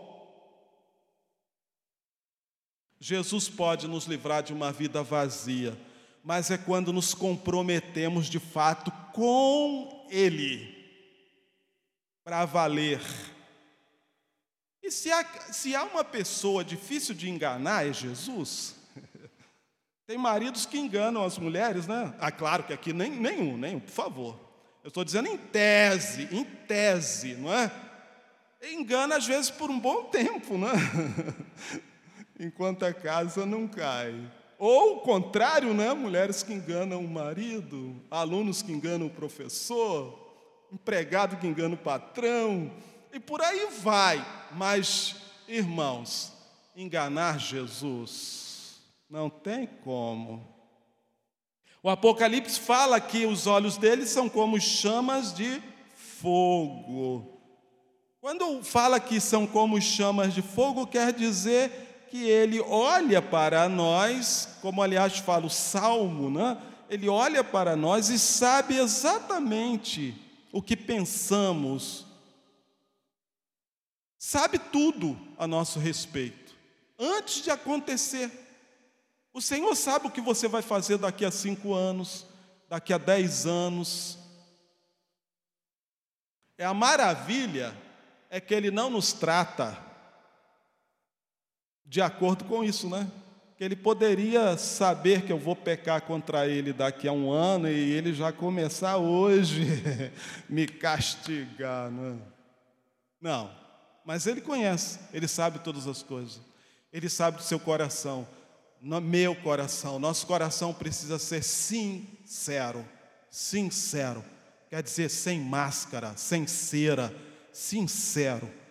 Jesus 2.98 3.48
pode 3.48 3.86
nos 3.86 4.06
livrar 4.06 4.42
de 4.42 4.52
uma 4.52 4.72
vida 4.72 5.02
vazia 5.02 5.76
mas 6.26 6.50
é 6.50 6.58
quando 6.58 6.92
nos 6.92 7.14
comprometemos 7.14 8.26
de 8.26 8.40
fato 8.40 8.90
com 9.12 10.08
Ele, 10.10 10.74
para 12.24 12.44
valer. 12.44 13.00
E 14.82 14.90
se 14.90 15.12
há, 15.12 15.24
se 15.52 15.76
há 15.76 15.84
uma 15.84 16.02
pessoa 16.02 16.64
difícil 16.64 17.14
de 17.14 17.30
enganar, 17.30 17.86
é 17.86 17.92
Jesus. 17.92 18.74
Tem 20.04 20.18
maridos 20.18 20.66
que 20.66 20.76
enganam 20.76 21.24
as 21.24 21.38
mulheres, 21.38 21.86
né? 21.86 22.12
Ah, 22.18 22.32
claro 22.32 22.64
que 22.64 22.72
aqui 22.72 22.92
nem, 22.92 23.08
nenhum, 23.08 23.56
nenhum, 23.56 23.78
por 23.78 23.92
favor. 23.92 24.40
Eu 24.82 24.88
estou 24.88 25.04
dizendo 25.04 25.28
em 25.28 25.38
tese, 25.38 26.28
em 26.32 26.42
tese, 26.42 27.36
não 27.36 27.54
é? 27.54 27.70
Engana 28.60 29.16
às 29.16 29.28
vezes 29.28 29.48
por 29.48 29.70
um 29.70 29.78
bom 29.78 30.10
tempo, 30.10 30.58
não 30.58 30.70
é? 30.70 30.74
Enquanto 32.38 32.84
a 32.84 32.92
casa 32.92 33.46
não 33.46 33.66
cai. 33.66 34.14
Ou 34.58 34.96
o 34.96 35.00
contrário, 35.00 35.74
né? 35.74 35.92
Mulheres 35.94 36.42
que 36.42 36.52
enganam 36.52 37.00
o 37.00 37.08
marido, 37.08 38.00
alunos 38.10 38.62
que 38.62 38.72
enganam 38.72 39.06
o 39.06 39.10
professor, 39.10 40.18
empregado 40.72 41.36
que 41.36 41.46
engana 41.46 41.74
o 41.74 41.78
patrão, 41.78 42.72
e 43.12 43.20
por 43.20 43.40
aí 43.42 43.68
vai. 43.80 44.24
Mas, 44.52 45.16
irmãos, 45.48 46.32
enganar 46.74 47.38
Jesus 47.38 48.80
não 49.08 49.30
tem 49.30 49.66
como. 49.66 50.54
O 51.82 51.88
Apocalipse 51.88 52.58
fala 52.58 53.00
que 53.00 53.26
os 53.26 53.46
olhos 53.46 53.76
dele 53.76 54.06
são 54.06 54.28
como 54.28 54.60
chamas 54.60 55.32
de 55.32 55.62
fogo. 55.94 57.40
Quando 58.20 58.62
fala 58.64 58.98
que 58.98 59.20
são 59.20 59.46
como 59.46 59.80
chamas 59.80 60.34
de 60.34 60.42
fogo, 60.42 60.86
quer 60.86 61.12
dizer 61.12 61.85
que 62.10 62.28
ele 62.28 62.60
olha 62.60 63.20
para 63.20 63.68
nós, 63.68 64.56
como 64.62 64.82
aliás 64.82 65.18
fala 65.18 65.46
o 65.46 65.50
Salmo, 65.50 66.30
né? 66.30 66.60
ele 66.88 67.08
olha 67.08 67.42
para 67.42 67.74
nós 67.76 68.08
e 68.08 68.18
sabe 68.18 68.76
exatamente 68.76 70.14
o 70.52 70.62
que 70.62 70.76
pensamos, 70.76 72.06
sabe 74.18 74.58
tudo 74.58 75.18
a 75.36 75.46
nosso 75.46 75.78
respeito, 75.78 76.54
antes 76.98 77.42
de 77.42 77.50
acontecer. 77.50 78.30
O 79.32 79.40
Senhor 79.40 79.74
sabe 79.74 80.06
o 80.06 80.10
que 80.10 80.20
você 80.20 80.48
vai 80.48 80.62
fazer 80.62 80.96
daqui 80.96 81.24
a 81.24 81.30
cinco 81.30 81.74
anos, 81.74 82.24
daqui 82.68 82.92
a 82.92 82.98
dez 82.98 83.46
anos. 83.46 84.18
É 86.56 86.64
a 86.64 86.72
maravilha 86.72 87.76
é 88.30 88.40
que 88.40 88.54
Ele 88.54 88.70
não 88.70 88.88
nos 88.88 89.12
trata 89.12 89.85
de 91.86 92.00
acordo 92.00 92.44
com 92.44 92.64
isso, 92.64 92.88
né? 92.88 93.10
que 93.56 93.64
ele 93.64 93.74
poderia 93.74 94.58
saber 94.58 95.22
que 95.22 95.32
eu 95.32 95.38
vou 95.38 95.56
pecar 95.56 96.02
contra 96.02 96.46
ele 96.46 96.74
daqui 96.74 97.08
a 97.08 97.12
um 97.12 97.30
ano 97.30 97.68
e 97.68 97.92
ele 97.92 98.12
já 98.12 98.30
começar 98.30 98.98
hoje 98.98 99.64
me 100.46 100.66
castigar. 100.68 101.90
Não, 101.90 102.12
é? 102.12 102.16
não, 103.18 103.50
mas 104.04 104.26
ele 104.26 104.42
conhece, 104.42 104.98
ele 105.10 105.26
sabe 105.26 105.58
todas 105.60 105.86
as 105.86 106.02
coisas, 106.02 106.38
ele 106.92 107.08
sabe 107.08 107.38
do 107.38 107.42
seu 107.42 107.58
coração, 107.58 108.28
no 108.78 109.00
meu 109.00 109.34
coração. 109.34 109.98
Nosso 109.98 110.26
coração 110.26 110.74
precisa 110.74 111.18
ser 111.18 111.42
sincero, 111.42 112.86
sincero, 113.30 114.22
quer 114.68 114.82
dizer, 114.82 115.08
sem 115.08 115.40
máscara, 115.40 116.12
sem 116.14 116.46
cera, 116.46 117.10
sincero 117.54 118.65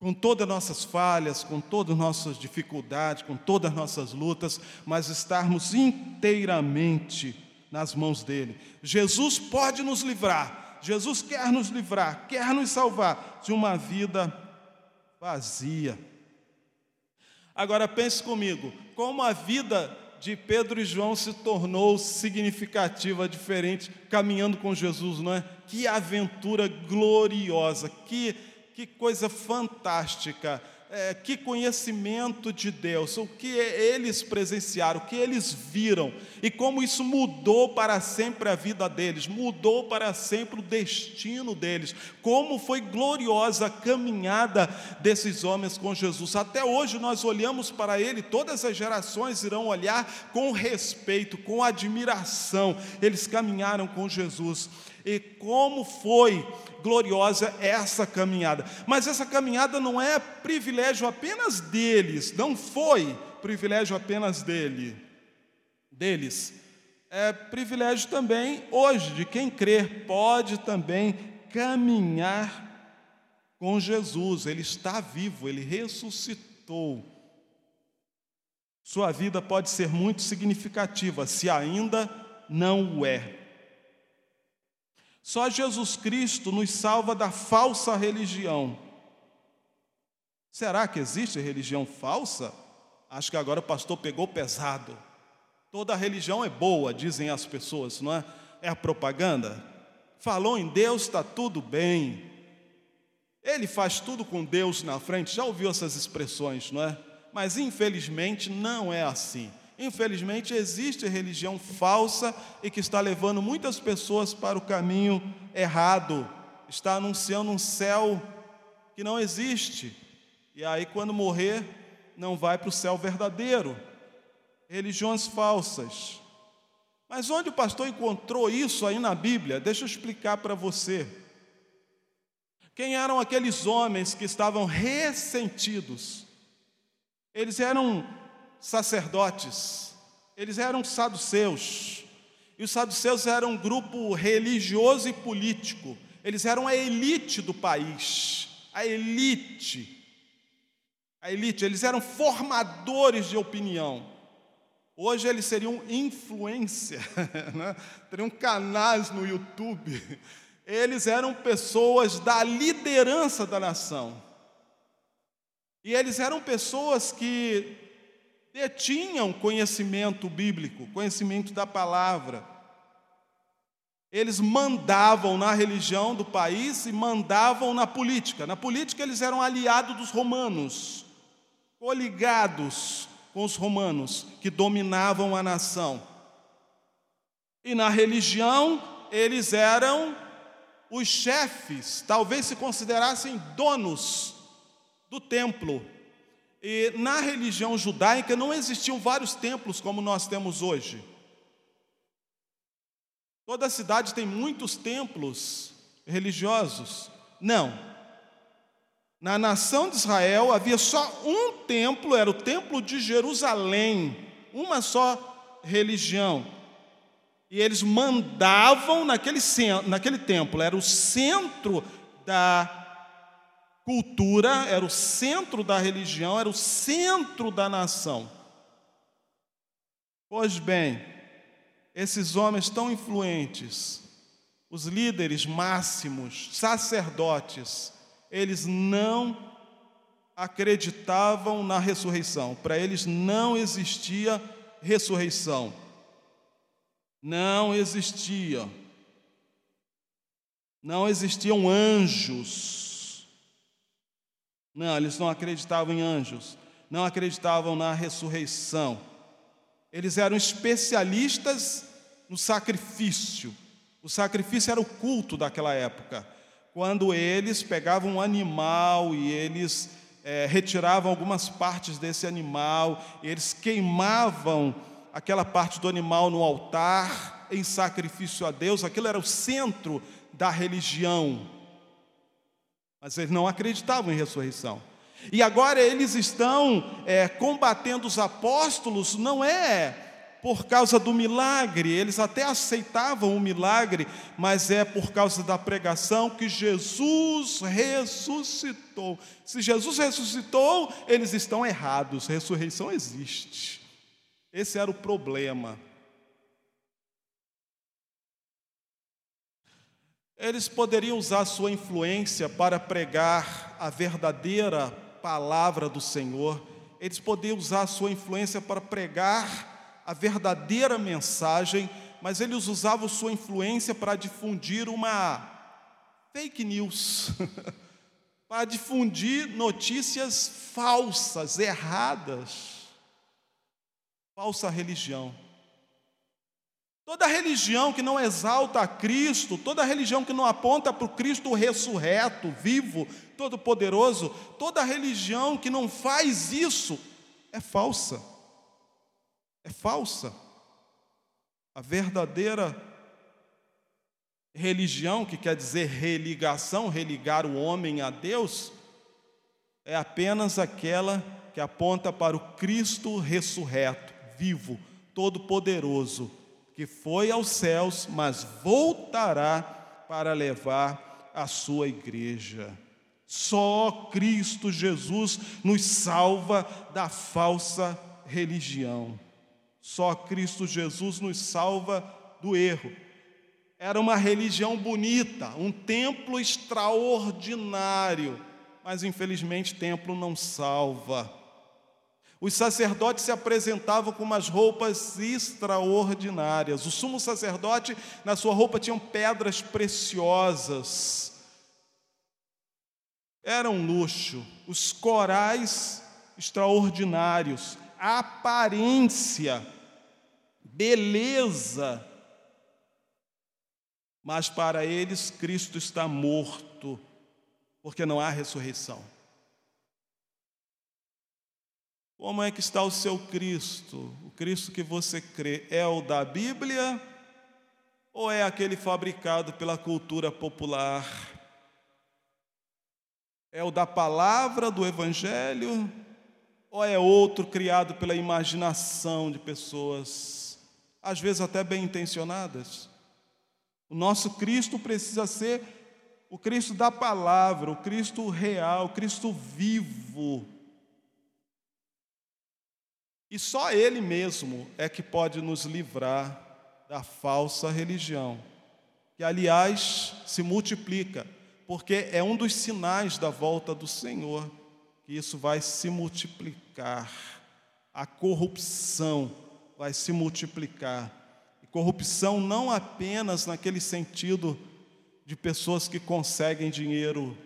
com 0.00 0.14
todas 0.14 0.44
as 0.44 0.48
nossas 0.48 0.82
falhas, 0.82 1.44
com 1.44 1.60
todas 1.60 1.92
as 1.92 1.98
nossas 1.98 2.38
dificuldades, 2.38 3.22
com 3.22 3.36
todas 3.36 3.70
as 3.70 3.76
nossas 3.76 4.12
lutas, 4.14 4.58
mas 4.86 5.08
estarmos 5.08 5.74
inteiramente 5.74 7.36
nas 7.70 7.94
mãos 7.94 8.24
dele. 8.24 8.58
Jesus 8.82 9.38
pode 9.38 9.82
nos 9.82 10.00
livrar, 10.00 10.78
Jesus 10.80 11.20
quer 11.20 11.52
nos 11.52 11.68
livrar, 11.68 12.26
quer 12.26 12.54
nos 12.54 12.70
salvar 12.70 13.40
de 13.44 13.52
uma 13.52 13.76
vida 13.76 14.34
vazia. 15.20 15.98
Agora 17.54 17.86
pense 17.86 18.22
comigo, 18.22 18.72
como 18.94 19.22
a 19.22 19.34
vida 19.34 19.94
de 20.18 20.34
Pedro 20.34 20.80
e 20.80 20.84
João 20.84 21.14
se 21.14 21.32
tornou 21.32 21.98
significativa, 21.98 23.28
diferente, 23.28 23.90
caminhando 24.08 24.56
com 24.56 24.74
Jesus, 24.74 25.18
não 25.18 25.34
é? 25.34 25.44
Que 25.66 25.86
aventura 25.86 26.68
gloriosa, 26.68 27.88
que 27.88 28.34
que 28.80 28.86
coisa 28.86 29.28
fantástica, 29.28 30.62
é, 30.90 31.12
que 31.12 31.36
conhecimento 31.36 32.50
de 32.50 32.70
Deus, 32.70 33.18
o 33.18 33.26
que 33.26 33.46
eles 33.46 34.22
presenciaram, 34.22 35.00
o 35.00 35.04
que 35.04 35.16
eles 35.16 35.52
viram 35.52 36.10
e 36.42 36.50
como 36.50 36.82
isso 36.82 37.04
mudou 37.04 37.74
para 37.74 38.00
sempre 38.00 38.48
a 38.48 38.54
vida 38.54 38.88
deles, 38.88 39.26
mudou 39.26 39.84
para 39.84 40.14
sempre 40.14 40.60
o 40.60 40.62
destino 40.62 41.54
deles, 41.54 41.94
como 42.22 42.58
foi 42.58 42.80
gloriosa 42.80 43.66
a 43.66 43.70
caminhada 43.70 44.66
desses 45.00 45.44
homens 45.44 45.76
com 45.76 45.94
Jesus. 45.94 46.34
Até 46.34 46.64
hoje 46.64 46.98
nós 46.98 47.22
olhamos 47.22 47.70
para 47.70 48.00
ele, 48.00 48.22
todas 48.22 48.64
as 48.64 48.74
gerações 48.74 49.44
irão 49.44 49.66
olhar 49.66 50.30
com 50.32 50.52
respeito, 50.52 51.36
com 51.36 51.62
admiração. 51.62 52.74
Eles 53.02 53.26
caminharam 53.26 53.86
com 53.86 54.08
Jesus. 54.08 54.70
E 55.04 55.18
como 55.18 55.84
foi 55.84 56.46
gloriosa 56.82 57.54
essa 57.60 58.06
caminhada. 58.06 58.64
Mas 58.86 59.06
essa 59.06 59.26
caminhada 59.26 59.80
não 59.80 60.00
é 60.00 60.18
privilégio 60.18 61.06
apenas 61.06 61.60
deles, 61.60 62.32
não 62.32 62.56
foi 62.56 63.16
privilégio 63.40 63.96
apenas 63.96 64.42
dele, 64.42 64.96
deles. 65.90 66.54
É 67.10 67.32
privilégio 67.32 68.08
também 68.08 68.64
hoje 68.70 69.14
de 69.14 69.24
quem 69.24 69.50
crer 69.50 70.06
pode 70.06 70.58
também 70.58 71.18
caminhar 71.52 72.68
com 73.58 73.80
Jesus. 73.80 74.46
Ele 74.46 74.62
está 74.62 75.00
vivo, 75.00 75.48
ele 75.48 75.64
ressuscitou. 75.64 77.04
Sua 78.82 79.12
vida 79.12 79.40
pode 79.40 79.70
ser 79.70 79.88
muito 79.88 80.22
significativa, 80.22 81.26
se 81.26 81.48
ainda 81.48 82.08
não 82.48 82.98
o 82.98 83.06
é. 83.06 83.39
Só 85.22 85.48
Jesus 85.48 85.96
Cristo 85.96 86.50
nos 86.50 86.70
salva 86.70 87.14
da 87.14 87.30
falsa 87.30 87.96
religião. 87.96 88.78
Será 90.50 90.88
que 90.88 90.98
existe 90.98 91.38
religião 91.38 91.86
falsa? 91.86 92.52
Acho 93.08 93.30
que 93.30 93.36
agora 93.36 93.60
o 93.60 93.62
pastor 93.62 93.96
pegou 93.98 94.26
pesado. 94.26 94.96
Toda 95.70 95.94
religião 95.94 96.44
é 96.44 96.48
boa, 96.48 96.92
dizem 96.92 97.30
as 97.30 97.46
pessoas, 97.46 98.00
não 98.00 98.12
é? 98.12 98.24
É 98.60 98.68
a 98.68 98.76
propaganda. 98.76 99.64
Falou 100.18 100.58
em 100.58 100.68
Deus, 100.68 101.02
está 101.02 101.22
tudo 101.22 101.62
bem. 101.62 102.30
Ele 103.42 103.66
faz 103.66 104.00
tudo 104.00 104.24
com 104.24 104.44
Deus 104.44 104.82
na 104.82 104.98
frente. 104.98 105.34
Já 105.34 105.44
ouviu 105.44 105.70
essas 105.70 105.96
expressões, 105.96 106.70
não 106.70 106.82
é? 106.82 106.98
Mas 107.32 107.56
infelizmente 107.56 108.50
não 108.50 108.92
é 108.92 109.02
assim. 109.02 109.50
Infelizmente, 109.82 110.52
existe 110.52 111.08
religião 111.08 111.58
falsa 111.58 112.34
e 112.62 112.70
que 112.70 112.80
está 112.80 113.00
levando 113.00 113.40
muitas 113.40 113.80
pessoas 113.80 114.34
para 114.34 114.58
o 114.58 114.60
caminho 114.60 115.22
errado, 115.54 116.28
está 116.68 116.96
anunciando 116.96 117.50
um 117.50 117.56
céu 117.58 118.20
que 118.94 119.02
não 119.02 119.18
existe, 119.18 119.96
e 120.54 120.62
aí, 120.62 120.84
quando 120.84 121.14
morrer, 121.14 121.64
não 122.14 122.36
vai 122.36 122.58
para 122.58 122.68
o 122.68 122.72
céu 122.72 122.98
verdadeiro. 122.98 123.74
Religiões 124.68 125.26
falsas. 125.26 126.20
Mas 127.08 127.30
onde 127.30 127.48
o 127.48 127.52
pastor 127.52 127.88
encontrou 127.88 128.50
isso 128.50 128.86
aí 128.86 128.98
na 128.98 129.14
Bíblia? 129.14 129.58
Deixa 129.58 129.84
eu 129.84 129.86
explicar 129.86 130.36
para 130.36 130.54
você. 130.54 131.08
Quem 132.74 132.96
eram 132.96 133.18
aqueles 133.18 133.64
homens 133.64 134.12
que 134.12 134.26
estavam 134.26 134.66
ressentidos? 134.66 136.26
Eles 137.32 137.58
eram 137.58 138.06
sacerdotes, 138.60 139.94
eles 140.36 140.58
eram 140.58 140.84
saduceus. 140.84 142.04
E 142.58 142.64
os 142.64 142.70
saduceus 142.70 143.26
eram 143.26 143.52
um 143.52 143.56
grupo 143.56 144.12
religioso 144.14 145.08
e 145.08 145.12
político. 145.12 145.96
Eles 146.22 146.44
eram 146.44 146.68
a 146.68 146.76
elite 146.76 147.40
do 147.40 147.54
país, 147.54 148.48
a 148.72 148.84
elite. 148.84 149.96
A 151.22 151.32
elite, 151.32 151.64
eles 151.64 151.82
eram 151.82 152.00
formadores 152.00 153.28
de 153.28 153.36
opinião. 153.36 154.06
Hoje 154.96 155.26
eles 155.26 155.46
seriam 155.46 155.82
influência, 155.88 157.00
né? 157.56 157.74
teriam 158.10 158.28
canais 158.28 159.10
no 159.10 159.26
YouTube. 159.26 160.18
Eles 160.66 161.06
eram 161.06 161.32
pessoas 161.32 162.18
da 162.20 162.44
liderança 162.44 163.46
da 163.46 163.58
nação. 163.58 164.22
E 165.82 165.94
eles 165.94 166.20
eram 166.20 166.40
pessoas 166.40 167.12
que 167.12 167.76
detinham 168.52 169.32
conhecimento 169.32 170.28
bíblico, 170.28 170.86
conhecimento 170.88 171.52
da 171.52 171.66
palavra. 171.66 172.44
Eles 174.12 174.40
mandavam 174.40 175.38
na 175.38 175.52
religião 175.52 176.14
do 176.14 176.24
país 176.24 176.84
e 176.86 176.92
mandavam 176.92 177.72
na 177.72 177.86
política. 177.86 178.46
Na 178.46 178.56
política, 178.56 179.02
eles 179.02 179.22
eram 179.22 179.40
aliados 179.40 179.96
dos 179.96 180.10
romanos, 180.10 181.06
coligados 181.78 183.08
com 183.32 183.44
os 183.44 183.54
romanos 183.54 184.26
que 184.40 184.50
dominavam 184.50 185.36
a 185.36 185.42
nação. 185.42 186.02
E 187.64 187.74
na 187.74 187.88
religião, 187.88 188.82
eles 189.12 189.52
eram 189.52 190.16
os 190.90 191.06
chefes, 191.06 192.02
talvez 192.04 192.46
se 192.46 192.56
considerassem 192.56 193.40
donos 193.54 194.34
do 195.08 195.20
templo. 195.20 195.84
E 196.62 196.92
na 196.96 197.20
religião 197.20 197.76
judaica 197.78 198.36
não 198.36 198.52
existiam 198.52 198.98
vários 198.98 199.34
templos 199.34 199.80
como 199.80 200.02
nós 200.02 200.26
temos 200.26 200.60
hoje. 200.60 201.02
Toda 203.46 203.70
cidade 203.70 204.14
tem 204.14 204.26
muitos 204.26 204.76
templos 204.76 205.72
religiosos? 206.06 207.10
Não. 207.40 207.72
Na 209.20 209.38
nação 209.38 209.88
de 209.88 209.96
Israel 209.96 210.52
havia 210.52 210.78
só 210.78 211.22
um 211.24 211.64
templo, 211.66 212.14
era 212.14 212.28
o 212.28 212.34
templo 212.34 212.80
de 212.80 213.00
Jerusalém, 213.00 214.16
uma 214.52 214.80
só 214.80 215.58
religião. 215.62 216.46
E 217.50 217.60
eles 217.60 217.82
mandavam 217.82 219.04
naquele, 219.04 219.40
naquele 219.86 220.18
templo, 220.18 220.62
era 220.62 220.76
o 220.76 220.82
centro 220.82 221.82
da 222.24 222.79
cultura, 223.84 224.66
era 224.66 224.84
o 224.84 224.90
centro 224.90 225.64
da 225.64 225.78
religião, 225.78 226.38
era 226.38 226.48
o 226.48 226.54
centro 226.54 227.50
da 227.50 227.68
nação. 227.68 228.30
Pois 230.28 230.58
bem, 230.58 231.04
esses 231.94 232.36
homens 232.36 232.68
tão 232.70 232.90
influentes, 232.90 234.02
os 234.70 234.86
líderes 234.86 235.44
máximos, 235.44 236.50
sacerdotes, 236.52 237.92
eles 238.30 238.64
não 238.64 239.36
acreditavam 240.36 241.64
na 241.64 241.78
ressurreição. 241.78 242.54
Para 242.54 242.78
eles 242.78 243.04
não 243.04 243.56
existia 243.56 244.40
ressurreição. 244.80 245.72
Não 247.20 247.74
existia. 247.74 248.68
Não 250.82 251.08
existiam 251.08 251.68
anjos 251.68 252.89
não, 254.74 254.96
eles 254.96 255.18
não 255.18 255.28
acreditavam 255.28 255.94
em 255.94 256.00
anjos, 256.00 256.56
não 256.90 257.04
acreditavam 257.04 257.76
na 257.76 257.92
ressurreição. 257.92 259.00
Eles 259.92 260.18
eram 260.18 260.36
especialistas 260.36 261.84
no 262.28 262.38
sacrifício. 262.38 263.54
O 264.02 264.08
sacrifício 264.08 264.70
era 264.70 264.80
o 264.80 264.84
culto 264.84 265.36
daquela 265.36 265.74
época, 265.74 266.26
quando 266.72 267.12
eles 267.12 267.62
pegavam 267.62 268.14
um 268.14 268.20
animal 268.20 269.14
e 269.14 269.30
eles 269.32 269.90
é, 270.22 270.46
retiravam 270.46 271.10
algumas 271.10 271.48
partes 271.48 271.98
desse 271.98 272.26
animal, 272.26 273.04
eles 273.22 273.52
queimavam 273.52 274.74
aquela 275.12 275.44
parte 275.44 275.80
do 275.80 275.88
animal 275.88 276.30
no 276.30 276.42
altar 276.42 277.48
em 277.50 277.64
sacrifício 277.64 278.46
a 278.46 278.52
Deus, 278.52 278.84
aquilo 278.84 279.08
era 279.08 279.18
o 279.18 279.22
centro 279.22 280.00
da 280.32 280.48
religião. 280.48 281.46
Mas 283.00 283.16
eles 283.16 283.30
não 283.30 283.46
acreditavam 283.46 284.12
em 284.12 284.16
ressurreição. 284.16 284.82
E 285.32 285.42
agora 285.42 285.80
eles 285.80 286.14
estão 286.14 287.02
é, 287.06 287.28
combatendo 287.28 288.06
os 288.06 288.18
apóstolos, 288.18 289.16
não 289.16 289.44
é 289.44 290.06
por 290.42 290.64
causa 290.64 290.98
do 290.98 291.12
milagre, 291.12 291.90
eles 291.90 292.18
até 292.18 292.42
aceitavam 292.42 293.36
o 293.36 293.40
milagre, 293.40 294.06
mas 294.38 294.70
é 294.70 294.84
por 294.84 295.12
causa 295.12 295.42
da 295.42 295.58
pregação 295.58 296.30
que 296.30 296.48
Jesus 296.48 297.60
ressuscitou. 297.60 299.18
Se 299.44 299.60
Jesus 299.60 299.98
ressuscitou, 299.98 300.92
eles 301.06 301.34
estão 301.34 301.64
errados, 301.64 302.26
ressurreição 302.26 302.90
existe. 302.90 303.82
Esse 304.52 304.78
era 304.78 304.90
o 304.90 304.94
problema. 304.94 305.78
Eles 310.40 310.68
poderiam 310.68 311.18
usar 311.18 311.44
sua 311.44 311.70
influência 311.70 312.48
para 312.48 312.80
pregar 312.80 313.76
a 313.78 313.90
verdadeira 313.90 314.90
palavra 315.22 315.86
do 315.86 316.00
Senhor, 316.00 316.66
eles 316.98 317.20
poderiam 317.20 317.58
usar 317.58 317.86
sua 317.86 318.10
influência 318.10 318.58
para 318.58 318.80
pregar 318.80 320.02
a 320.06 320.14
verdadeira 320.14 320.96
mensagem, 320.96 321.90
mas 322.22 322.40
eles 322.40 322.68
usavam 322.68 323.06
sua 323.06 323.30
influência 323.30 323.94
para 323.94 324.16
difundir 324.16 324.88
uma 324.88 325.46
fake 326.32 326.64
news, 326.64 327.32
para 328.48 328.64
difundir 328.64 329.46
notícias 329.46 330.70
falsas, 330.74 331.58
erradas, 331.58 332.88
falsa 334.34 334.70
religião. 334.70 335.34
Toda 337.10 337.26
religião 337.26 337.92
que 337.92 338.02
não 338.02 338.20
exalta 338.20 338.82
a 338.82 338.86
Cristo, 338.86 339.58
toda 339.58 339.82
religião 339.82 340.24
que 340.24 340.32
não 340.32 340.46
aponta 340.46 340.92
para 340.92 341.06
o 341.06 341.08
Cristo 341.08 341.52
ressurreto, 341.54 342.52
vivo, 342.62 343.04
todo-poderoso, 343.36 344.28
toda 344.60 344.84
religião 344.84 345.56
que 345.58 345.68
não 345.68 345.88
faz 345.88 346.52
isso 346.52 346.96
é 347.52 347.58
falsa 347.58 348.22
é 349.64 349.70
falsa. 349.70 350.32
A 351.74 351.80
verdadeira 351.80 352.80
religião, 354.54 355.26
que 355.26 355.36
quer 355.36 355.56
dizer 355.56 355.88
religação, 355.88 356.88
religar 356.88 357.44
o 357.44 357.56
homem 357.56 358.00
a 358.00 358.10
Deus, 358.10 358.72
é 359.84 359.96
apenas 359.96 360.60
aquela 360.60 361.20
que 361.52 361.60
aponta 361.60 362.12
para 362.12 362.36
o 362.36 362.54
Cristo 362.54 363.18
ressurreto, 363.18 364.14
vivo, 364.38 364.78
todo-poderoso, 365.12 366.39
que 366.74 366.86
foi 366.86 367.30
aos 367.30 367.48
céus, 367.48 368.08
mas 368.10 368.46
voltará 368.62 369.62
para 370.08 370.32
levar 370.32 371.30
a 371.34 371.46
sua 371.46 371.88
igreja. 371.88 372.76
Só 373.26 374.08
Cristo 374.10 374.72
Jesus 374.72 375.38
nos 375.62 375.82
salva 375.82 376.66
da 376.92 377.08
falsa 377.08 377.98
religião. 378.26 379.18
Só 379.80 380.14
Cristo 380.14 380.66
Jesus 380.66 381.20
nos 381.20 381.38
salva 381.38 382.02
do 382.42 382.56
erro. 382.56 382.90
Era 383.78 384.00
uma 384.00 384.16
religião 384.16 384.76
bonita, 384.76 385.54
um 385.56 385.72
templo 385.72 386.38
extraordinário, 386.38 388.38
mas 388.84 389.02
infelizmente 389.02 389.74
templo 389.74 390.14
não 390.14 390.36
salva. 390.36 391.39
Os 392.40 392.54
sacerdotes 392.54 393.24
se 393.24 393.30
apresentavam 393.30 394.12
com 394.12 394.22
umas 394.22 394.48
roupas 394.48 395.18
extraordinárias. 395.18 396.86
O 396.86 396.90
sumo 396.90 397.20
sacerdote, 397.20 397.96
na 398.24 398.34
sua 398.34 398.54
roupa, 398.54 398.80
tinham 398.80 398.98
pedras 398.98 399.60
preciosas. 399.60 401.34
Era 403.44 403.68
um 403.68 403.84
luxo. 403.86 404.44
Os 404.66 404.92
corais 404.92 406.02
extraordinários 406.38 407.76
aparência, 408.00 409.64
beleza. 410.62 412.06
Mas 414.22 414.48
para 414.48 414.86
eles, 414.86 415.30
Cristo 415.30 415.76
está 415.76 416.08
morto, 416.08 416.98
porque 417.82 418.06
não 418.06 418.18
há 418.18 418.30
ressurreição. 418.30 419.04
Como 422.20 422.42
é 422.42 422.50
que 422.50 422.60
está 422.60 422.82
o 422.82 422.90
seu 422.90 423.18
Cristo? 423.18 424.14
O 424.22 424.30
Cristo 424.32 424.72
que 424.72 424.82
você 424.82 425.22
crê 425.22 425.66
é 425.70 425.86
o 425.86 426.02
da 426.02 426.22
Bíblia 426.22 427.00
ou 428.12 428.30
é 428.30 428.42
aquele 428.42 428.76
fabricado 428.76 429.54
pela 429.54 429.78
cultura 429.78 430.30
popular? 430.30 431.02
É 433.50 433.64
o 433.64 433.70
da 433.70 433.86
palavra 433.86 434.70
do 434.70 434.86
Evangelho 434.86 435.90
ou 436.70 436.84
é 436.84 436.98
outro 436.98 437.46
criado 437.46 437.94
pela 437.94 438.14
imaginação 438.14 439.32
de 439.32 439.38
pessoas, 439.38 440.58
às 441.02 441.18
vezes 441.18 441.40
até 441.40 441.64
bem 441.64 441.84
intencionadas? 441.84 442.90
O 443.88 443.94
nosso 443.94 444.34
Cristo 444.34 444.78
precisa 444.78 445.26
ser 445.26 445.62
o 446.28 446.38
Cristo 446.38 446.74
da 446.74 446.90
palavra, 446.90 447.70
o 447.70 447.76
Cristo 447.76 448.28
real, 448.28 448.84
o 448.84 448.90
Cristo 448.90 449.32
vivo. 449.32 450.59
E 453.30 453.38
só 453.38 453.70
Ele 453.70 454.00
mesmo 454.00 454.66
é 454.76 454.88
que 454.88 455.02
pode 455.02 455.40
nos 455.40 455.64
livrar 455.64 456.48
da 456.88 457.04
falsa 457.04 457.70
religião, 457.70 458.38
que 459.16 459.22
aliás 459.22 460.14
se 460.26 460.42
multiplica, 460.42 461.24
porque 461.66 462.08
é 462.10 462.20
um 462.20 462.34
dos 462.34 462.52
sinais 462.52 463.16
da 463.16 463.30
volta 463.30 463.72
do 463.72 463.86
Senhor 463.86 464.50
que 465.04 465.16
isso 465.16 465.38
vai 465.38 465.60
se 465.60 465.88
multiplicar. 465.88 467.08
A 467.94 468.04
corrupção 468.04 469.30
vai 469.78 469.92
se 469.92 470.10
multiplicar. 470.10 471.10
E 471.62 471.66
corrupção 471.68 472.40
não 472.40 472.70
apenas 472.70 473.46
naquele 473.46 473.80
sentido 473.80 474.58
de 475.24 475.36
pessoas 475.36 475.86
que 475.86 476.00
conseguem 476.00 476.70
dinheiro 476.70 477.38